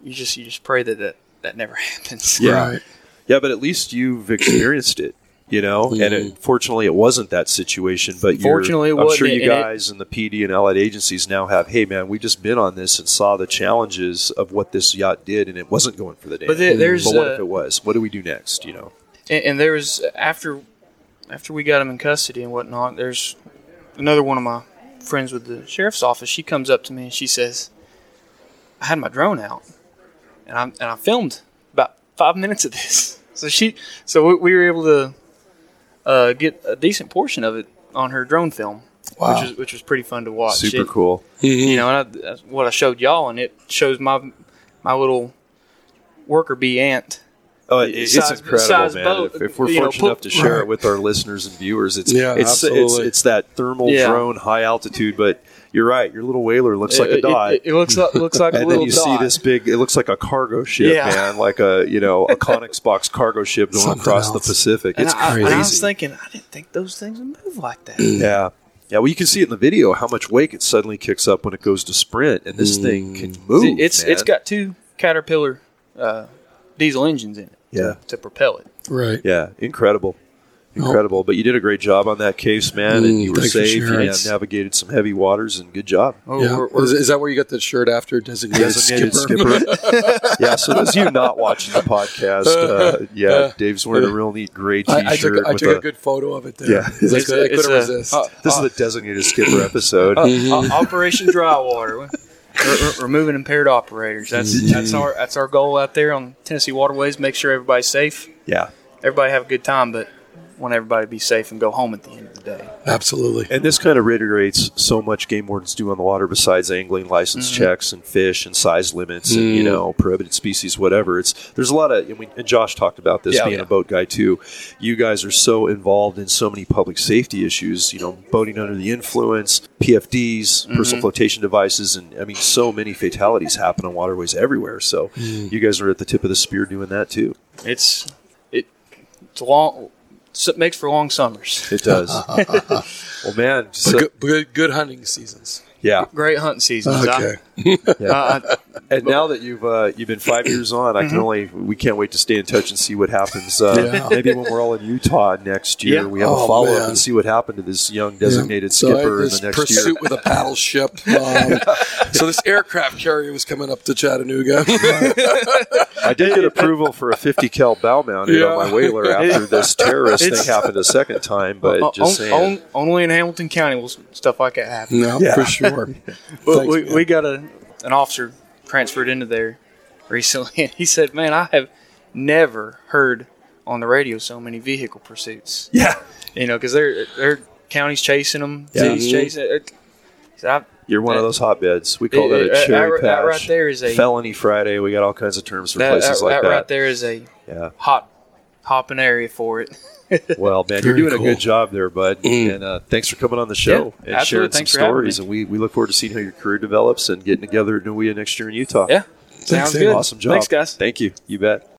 you 0.03 0.13
just 0.13 0.37
you 0.37 0.45
just 0.45 0.63
pray 0.63 0.83
that 0.83 0.99
that, 0.99 1.15
that 1.41 1.57
never 1.57 1.75
happens. 1.97 2.39
Yeah. 2.39 2.69
Right. 2.71 2.81
Yeah, 3.27 3.39
but 3.39 3.51
at 3.51 3.59
least 3.59 3.93
you've 3.93 4.29
experienced 4.29 4.99
it, 4.99 5.15
you 5.49 5.61
know. 5.61 5.91
And 5.91 5.99
Mhm. 6.01 6.27
it, 6.31 6.37
fortunately, 6.39 6.85
it 6.85 6.93
wasn't 6.95 7.29
that 7.31 7.47
situation. 7.49 8.15
But 8.21 8.39
Fortunately, 8.41 8.91
I'm 8.91 9.15
sure 9.15 9.27
you 9.27 9.33
and 9.35 9.43
it- 9.43 9.47
guys 9.47 9.89
and 9.89 9.99
the 9.99 10.05
PD 10.05 10.43
and 10.43 10.51
allied 10.51 10.77
agencies 10.77 11.27
now 11.29 11.47
have. 11.47 11.67
Hey, 11.67 11.85
man, 11.85 12.07
we 12.07 12.19
just 12.19 12.41
been 12.43 12.57
on 12.57 12.75
this 12.75 12.99
and 12.99 13.07
saw 13.07 13.37
the 13.37 13.47
challenges 13.47 14.31
of 14.31 14.51
what 14.51 14.71
this 14.71 14.95
yacht 14.95 15.25
did, 15.25 15.47
and 15.49 15.57
it 15.57 15.69
wasn't 15.71 15.97
going 15.97 16.15
for 16.15 16.29
the 16.29 16.37
day. 16.37 16.47
But 16.47 16.57
there- 16.57 16.75
there's, 16.77 17.03
but 17.05 17.15
what 17.15 17.27
uh, 17.27 17.31
if 17.31 17.39
it 17.39 17.47
was? 17.47 17.83
What 17.85 17.93
do 17.93 18.01
we 18.01 18.09
do 18.09 18.21
next? 18.23 18.65
You 18.65 18.73
know. 18.73 18.91
and, 19.29 19.43
and 19.43 19.59
there 19.59 19.71
was 19.73 20.03
after 20.15 20.59
after 21.29 21.53
we 21.53 21.63
got 21.63 21.81
him 21.81 21.89
in 21.89 21.97
custody 21.97 22.43
and 22.43 22.51
whatnot. 22.51 22.95
There's 22.97 23.35
another 23.97 24.21
one 24.23 24.37
of 24.37 24.43
my 24.43 24.61
friends 24.99 25.31
with 25.31 25.45
the 25.45 25.65
sheriff's 25.67 26.03
office. 26.03 26.29
She 26.29 26.43
comes 26.43 26.69
up 26.69 26.83
to 26.85 26.93
me 26.93 27.03
and 27.03 27.13
she 27.13 27.27
says, 27.27 27.69
"I 28.81 28.85
had 28.87 28.99
my 28.99 29.07
drone 29.09 29.39
out, 29.39 29.63
and 30.47 30.57
I 30.57 30.63
and 30.63 30.89
I 30.89 30.95
filmed 30.95 31.39
about 31.73 31.93
five 32.17 32.35
minutes 32.35 32.65
of 32.65 32.71
this." 32.71 33.19
So 33.35 33.49
she, 33.49 33.73
so 34.05 34.35
we 34.37 34.53
were 34.53 34.67
able 34.67 34.83
to 34.83 35.15
uh, 36.05 36.33
get 36.33 36.61
a 36.67 36.75
decent 36.75 37.09
portion 37.09 37.43
of 37.43 37.55
it 37.55 37.67
on 37.95 38.11
her 38.11 38.25
drone 38.25 38.51
film, 38.51 38.81
Wow. 39.19 39.33
which 39.35 39.49
was 39.49 39.57
which 39.57 39.73
was 39.73 39.81
pretty 39.81 40.03
fun 40.03 40.25
to 40.25 40.31
watch. 40.31 40.55
Super 40.57 40.81
It- 40.83 40.87
cool. 40.87 41.23
You 41.41 41.75
know, 41.75 41.89
and 41.89 41.97
I, 41.97 42.03
that's 42.31 42.41
what 42.45 42.65
I 42.67 42.69
showed 42.69 42.99
y'all, 43.01 43.29
and 43.29 43.39
it 43.39 43.53
shows 43.67 43.99
my 43.99 44.31
my 44.83 44.93
little 44.93 45.33
worker 46.27 46.55
bee 46.55 46.79
ant 46.79 47.21
Oh, 47.69 47.79
it, 47.79 47.91
it's 47.95 48.13
Size- 48.13 48.39
incredible, 48.39 48.59
size 48.59 48.93
man. 48.95 49.05
boat, 49.05 49.35
if, 49.35 49.41
if 49.41 49.57
we're 49.59 49.69
you 49.69 49.79
know, 49.79 49.85
fortunate 49.85 49.99
put- 50.01 50.07
enough 50.07 50.21
to 50.21 50.29
share 50.29 50.53
Right. 50.55 50.59
it 50.61 50.67
with 50.67 50.83
our 50.85 50.97
listeners 50.97 51.45
and 51.45 51.57
viewers, 51.57 51.97
it's 51.97 52.11
Yeah, 52.13 52.35
it's, 52.37 52.61
it's 52.63 52.97
it's 52.97 53.21
that 53.23 53.47
thermal 53.55 53.89
Yeah. 53.89 54.07
drone, 54.07 54.35
high 54.35 54.63
altitude. 54.63 55.15
But 55.15 55.41
you're 55.73 55.85
right, 55.85 56.13
your 56.13 56.23
little 56.23 56.43
whaler 56.43 56.77
looks 56.77 56.97
like 56.99 57.09
a 57.09 57.17
It- 57.17 57.21
dot. 57.21 57.53
It, 57.55 57.61
it 57.65 57.73
looks 57.73 57.97
like 57.97 58.13
looks 58.13 58.39
like 58.39 58.53
a 58.55 58.59
and 58.59 58.71
then 58.71 58.81
you 58.81 58.91
dot. 58.91 59.03
see 59.03 59.17
this 59.23 59.37
big. 59.37 59.67
It 59.67 59.77
looks 59.77 59.95
like 59.97 60.07
a 60.07 60.15
cargo 60.15 60.63
ship, 60.63 60.93
Yeah. 60.93 61.07
man, 61.07 61.37
like 61.37 61.59
a 61.59 61.83
you 61.87 61.99
know 61.99 62.25
a 62.25 62.35
Conex 62.37 62.81
box 62.81 63.09
cargo 63.09 63.43
ship 63.43 63.71
going 63.71 63.83
Something 63.83 64.01
across 64.01 64.29
the 64.29 64.35
else. 64.35 64.47
Pacific. 64.47 64.95
and 64.97 65.05
It's 65.07 65.15
I, 65.15 65.31
crazy. 65.33 65.45
and 65.47 65.55
I 65.55 65.57
was 65.57 65.81
thinking, 65.81 66.13
I 66.13 66.29
didn't 66.31 66.45
think 66.45 66.71
those 66.71 66.97
things 66.97 67.19
would 67.19 67.35
move 67.43 67.57
like 67.57 67.83
that. 67.85 67.99
yeah, 67.99 68.49
yeah. 68.89 68.99
Well, 68.99 69.07
you 69.07 69.15
can 69.15 69.25
see 69.27 69.41
it 69.41 69.45
in 69.45 69.49
the 69.49 69.57
video 69.57 69.93
how 69.93 70.07
much 70.07 70.29
wake 70.29 70.53
it 70.53 70.61
suddenly 70.61 70.97
kicks 70.97 71.27
up 71.27 71.43
when 71.43 71.53
it 71.53 71.61
goes 71.61 71.83
to 71.85 71.93
sprint, 71.93 72.43
and 72.45 72.55
this 72.57 72.77
thing 72.77 73.15
can 73.15 73.35
move. 73.47 73.79
it's 73.79 74.03
man. 74.03 74.11
it's 74.11 74.23
got 74.23 74.45
two 74.45 74.75
Caterpillar 74.97 75.59
uh, 75.97 76.27
diesel 76.77 77.05
engines 77.05 77.37
in 77.37 77.45
it. 77.45 77.57
Yeah. 77.71 77.93
to, 77.93 77.97
to 78.09 78.17
propel 78.17 78.57
it. 78.57 78.67
Right. 78.87 79.19
yeah, 79.23 79.49
incredible. 79.57 80.15
Incredible, 80.75 81.23
but 81.23 81.35
you 81.35 81.43
did 81.43 81.55
a 81.55 81.59
great 81.59 81.79
job 81.79 82.07
on 82.07 82.17
that 82.17 82.35
case, 82.37 82.73
man, 82.73 82.97
and 82.97 83.05
Mm, 83.05 83.21
you 83.23 83.31
were 83.31 83.37
thanks 83.41 83.53
for 83.53 83.59
safe. 83.59 83.75
You 83.75 83.87
sharing. 83.87 84.09
navigated 84.25 84.73
some 84.73 84.89
heavy 84.89 85.13
waters, 85.13 85.59
and 85.59 85.71
good 85.71 85.85
job. 85.85 86.15
Oh, 86.27 86.41
Yeah. 86.41 86.57
we're- 86.57 86.69
we're- 86.71 86.83
Is, 86.85 86.93
is 86.93 87.07
that 87.09 87.19
where 87.19 87.29
you 87.29 87.35
got 87.35 87.49
the 87.49 87.59
shirt 87.59 87.87
after 87.87 88.19
designated, 88.19 88.67
Designated 88.73 89.13
skipper? 89.15 89.59
skipper. 89.59 90.35
yeah, 90.39 90.55
so 90.55 90.73
those 90.73 90.89
of 90.89 90.95
you 90.95 91.11
not 91.11 91.37
watching 91.37 91.73
the 91.75 91.81
podcast, 91.81 92.47
uh, 92.47 93.05
yeah, 93.13 93.51
Dave's 93.57 93.85
wearing 93.85 94.09
a 94.09 94.11
real 94.13 94.31
neat 94.33 94.51
gray 94.53 94.81
T-shirt. 94.83 95.05
I, 95.05 95.11
I 95.11 95.15
took, 95.15 95.47
I 95.47 95.53
took 95.53 95.69
a, 95.75 95.77
a- 95.77 95.81
good 95.81 95.97
photo 95.97 96.33
of 96.33 96.45
it 96.47 96.57
there. 96.57 96.71
Yeah. 96.71 96.89
'Cause 96.89 97.13
I, 97.13 97.17
It's 97.17 97.25
could, 97.27 97.37
a- 97.37 97.41
I 97.41 97.45
it's 97.45 97.55
couldn't 97.67 97.71
a- 97.71 97.75
resist. 97.79 98.13
uh, 98.13 98.23
This 98.43 98.55
is 98.55 98.61
the 98.61 98.69
designated 98.69 99.23
skipper 99.25 99.61
episode. 99.63 100.17
O- 100.17 100.69
Operation 100.71 101.27
Dry 101.31 101.55
Water. 101.57 101.97
We're- 101.99 102.09
we're 102.65 102.93
removing 103.03 103.35
impaired 103.35 103.67
operators. 103.67 104.29
That's 104.29 104.55
Mm-hmm. 104.55 104.73
that's 104.73 104.93
our 104.93 105.13
that's 105.15 105.37
our 105.37 105.47
goal 105.47 105.77
out 105.77 105.93
there 105.95 106.13
on 106.13 106.35
Tennessee 106.45 106.71
waterways. 106.71 107.17
Make 107.19 107.35
sure 107.35 107.51
everybody's 107.51 107.87
safe. 107.87 108.27
Yeah, 108.45 108.69
Everybody 109.03 109.31
have 109.31 109.43
a 109.45 109.49
good 109.49 109.63
time, 109.63 109.91
but 109.91 110.07
want 110.57 110.73
everybody 110.73 111.05
to 111.05 111.09
be 111.09 111.19
safe 111.19 111.51
and 111.51 111.59
go 111.59 111.71
home 111.71 111.93
at 111.93 112.03
the 112.03 112.11
end 112.11 112.27
of 112.27 112.35
the 112.35 112.41
day. 112.41 112.69
Absolutely. 112.85 113.47
and 113.49 113.63
this 113.63 113.77
kind 113.77 113.97
of 113.97 114.05
reiterates 114.05 114.71
so 114.75 115.01
much 115.01 115.27
game 115.27 115.47
wardens 115.47 115.75
do 115.75 115.89
on 115.91 115.97
the 115.97 116.03
water 116.03 116.27
besides 116.27 116.71
angling 116.71 117.07
license 117.07 117.51
mm-hmm. 117.51 117.63
checks 117.63 117.93
and 117.93 118.03
fish 118.03 118.45
and 118.45 118.55
size 118.55 118.93
limits 118.93 119.35
and 119.35 119.55
you 119.55 119.61
mm. 119.61 119.65
know 119.65 119.93
prohibited 119.93 120.33
species, 120.33 120.77
whatever. 120.77 121.19
It's 121.19 121.51
there's 121.51 121.69
a 121.69 121.75
lot 121.75 121.91
of 121.91 122.09
and, 122.09 122.19
we, 122.19 122.27
and 122.37 122.45
Josh 122.45 122.75
talked 122.75 122.99
about 122.99 123.23
this 123.23 123.35
Yeah, 123.35 123.45
being 123.45 123.57
yeah. 123.57 123.63
a 123.63 123.67
boat 123.67 123.87
guy 123.87 124.05
too. 124.05 124.39
You 124.79 124.95
guys 124.95 125.23
are 125.23 125.31
so 125.31 125.67
involved 125.67 126.17
in 126.17 126.27
so 126.27 126.49
many 126.49 126.65
public 126.65 126.97
safety 126.97 127.45
issues. 127.45 127.93
You 127.93 127.99
know, 127.99 128.11
boating 128.31 128.59
under 128.59 128.75
the 128.75 128.91
influence, 128.91 129.61
PFDs, 129.79 130.43
mm-hmm. 130.43 130.75
personal 130.75 131.01
flotation 131.01 131.41
devices, 131.41 131.95
and 131.95 132.13
I 132.19 132.25
mean, 132.25 132.35
so 132.35 132.71
many 132.71 132.93
fatalities 132.93 133.55
happen 133.55 133.85
on 133.85 133.93
waterways 133.93 134.35
everywhere. 134.35 134.79
So 134.79 135.09
mm. 135.09 135.51
you 135.51 135.59
guys 135.59 135.81
are 135.81 135.89
at 135.89 135.97
the 135.97 136.05
tip 136.05 136.23
of 136.23 136.29
the 136.29 136.35
spear 136.35 136.65
doing 136.65 136.89
that 136.89 137.09
too. 137.09 137.35
It's 137.65 138.11
it 138.51 138.67
it's 139.21 139.41
a 139.41 139.45
long 140.33 140.51
it 140.51 140.57
makes 140.57 140.75
for 140.77 140.89
long 140.89 141.09
summers. 141.09 141.71
It 141.71 141.83
does. 141.83 142.09
well, 143.25 143.33
man, 143.35 143.67
so, 143.71 143.99
good, 143.99 144.19
good, 144.19 144.53
good 144.53 144.69
hunting 144.71 145.05
seasons. 145.05 145.63
Yeah. 145.83 146.05
Great 146.15 146.39
hunting 146.39 146.59
seasons. 146.61 147.07
I- 147.07 147.37
Okay. 147.55 147.77
uh, 148.09 148.39
And 148.89 149.05
now 149.05 149.27
that 149.27 149.41
you've 149.43 149.63
uh, 149.63 149.91
you've 149.95 150.07
been 150.07 150.17
five 150.17 150.47
years 150.47 150.73
on, 150.73 150.97
I 150.97 151.07
can 151.07 151.19
only 151.19 151.45
we 151.53 151.75
can't 151.75 151.97
wait 151.97 152.11
to 152.13 152.17
stay 152.17 152.37
in 152.37 152.45
touch 152.47 152.71
and 152.71 152.79
see 152.79 152.95
what 152.95 153.11
happens. 153.11 153.61
Uh, 153.61 153.91
Yeah. 153.93 154.07
Maybe 154.09 154.33
when 154.33 154.51
we're 154.51 154.59
all 154.59 154.73
in 154.73 154.83
Utah 154.83 155.35
next 155.43 155.83
year, 155.83 156.01
Yeah. 156.01 156.07
we 156.07 156.21
have 156.21 156.29
Oh, 156.29 156.43
a 156.45 156.47
follow 156.47 156.71
up 156.73 156.87
and 156.87 156.97
see 156.97 157.11
what 157.11 157.25
happened 157.25 157.57
to 157.57 157.61
this 157.61 157.91
young 157.91 158.17
designated 158.17 158.73
So 158.73 158.87
I 158.87 158.93
skipper 158.93 159.23
in 159.23 159.29
the 159.29 159.39
next 159.43 159.55
pursuit 159.59 159.85
year. 159.85 159.95
with 160.01 160.11
a 160.13 160.17
paddle 160.17 160.55
ship. 160.55 160.99
Um, 161.13 161.59
so 162.11 162.25
this 162.25 162.39
aircraft 162.45 162.97
carrier 162.97 163.31
was 163.31 163.45
coming 163.45 163.71
up 163.71 163.83
to 163.83 163.93
Chattanooga. 163.93 164.63
I 166.03 166.13
did 166.15 166.33
get 166.35 166.43
approval 166.43 166.91
for 166.91 167.11
a 167.11 167.17
50 167.17 167.49
cal 167.49 167.75
bow 167.75 168.01
mounted 168.03 168.41
on 168.43 168.67
my 168.67 168.73
whaler 168.73 169.11
after 169.11 169.45
this 169.45 169.75
terrorist 169.75 170.23
thing 170.23 170.43
happened 170.45 170.77
a 170.77 170.83
second 170.83 171.21
time. 171.21 171.59
But 171.59 171.81
on- 171.81 171.93
just 171.93 172.19
on- 172.21 172.27
saying, 172.27 172.57
on- 172.57 172.61
only 172.73 173.03
in 173.03 173.09
Hamilton 173.09 173.49
County 173.49 173.75
will 173.75 173.89
stuff 174.11 174.39
like 174.39 174.55
that 174.55 174.67
happen. 174.67 175.01
no, 175.01 175.19
Yeah. 175.19 175.35
for 175.35 175.45
sure. 175.45 175.72
But 175.75 175.87
Thanks, 176.45 176.67
we, 176.75 176.83
man. 176.83 176.93
we 176.95 177.05
got 177.05 177.25
a 177.25 177.43
an 177.83 177.93
officer 177.93 178.31
transferred 178.65 179.09
into 179.09 179.25
there 179.25 179.57
recently, 180.09 180.51
and 180.65 180.71
he 180.73 180.85
said, 180.85 181.13
"Man, 181.13 181.33
I 181.33 181.49
have 181.51 181.69
never 182.13 182.79
heard 182.87 183.27
on 183.65 183.79
the 183.79 183.87
radio 183.87 184.17
so 184.17 184.39
many 184.39 184.59
vehicle 184.59 185.01
pursuits. 185.01 185.69
yeah, 185.71 185.95
You 186.35 186.47
know, 186.47 186.57
because 186.57 186.73
they're 186.73 187.05
they're 187.17 187.39
counties 187.69 188.01
chasing 188.01 188.41
them, 188.41 188.67
Yeah. 188.73 188.81
cities 188.83 189.05
mm-hmm. 189.07 189.11
chasing. 189.21 189.43
It. 189.49 189.71
So 190.37 190.49
I, 190.49 190.65
you're 190.85 191.01
one 191.01 191.15
of 191.15 191.23
those 191.23 191.37
hotbeds. 191.39 191.99
We 191.99 192.09
call 192.09 192.27
that 192.29 192.41
It- 192.41 192.51
a 192.51 192.61
it- 192.61 192.65
cherry 192.67 192.99
that- 192.99 193.07
that 193.07 193.15
patch. 193.19 193.25
right 193.25 193.47
there 193.47 193.69
is 193.69 193.81
a- 193.83 193.95
felony 193.95 194.33
Friday. 194.33 194.79
We 194.79 194.91
got 194.91 195.01
all 195.03 195.13
kinds 195.13 195.37
of 195.37 195.45
terms 195.45 195.71
for 195.71 195.79
that, 195.79 195.91
places 195.91 196.19
that, 196.19 196.25
like 196.25 196.41
that 196.41 196.47
that. 196.49 196.55
right 196.55 196.67
there 196.67 196.85
is 196.87 197.03
a 197.05 197.23
Yeah. 197.47 197.69
hot 197.77 198.09
hopping 198.63 198.99
area 198.99 199.29
for 199.29 199.61
it. 199.61 199.69
Well, 200.37 200.65
man, 200.69 200.83
you're 200.83 200.93
Very 200.95 201.09
doing 201.09 201.13
a 201.13 201.23
good 201.23 201.39
job 201.39 201.71
there, 201.71 201.89
bud. 201.89 202.21
Mm. 202.23 202.55
And 202.55 202.63
uh, 202.63 202.79
thanks 202.89 203.07
for 203.07 203.15
coming 203.15 203.39
on 203.39 203.47
the 203.47 203.55
show 203.55 203.71
Yeah, 203.71 204.05
and 204.05 204.15
absolutely. 204.15 204.25
sharing 204.25 204.49
Thanks 204.51 204.71
some 204.71 204.79
stories. 204.79 205.19
And 205.19 205.27
we, 205.27 205.45
we 205.45 205.57
look 205.57 205.73
forward 205.73 205.87
to 205.87 205.93
seeing 205.93 206.13
how 206.13 206.19
your 206.19 206.31
career 206.31 206.57
develops 206.57 207.09
and 207.09 207.23
getting 207.23 207.41
together 207.45 207.77
at 207.77 207.83
NAWEOA 207.83 208.15
next 208.15 208.37
year 208.39 208.49
in 208.49 208.55
Utah. 208.55 208.87
Yeah, 208.89 209.03
sounds 209.31 209.73
Dave. 209.73 209.81
good. 209.81 209.95
Awesome 209.95 210.19
job. 210.19 210.31
Thanks, 210.33 210.47
guys. 210.47 210.75
Thank 210.75 210.99
you. 210.99 211.13
You 211.27 211.39
bet. 211.39 211.69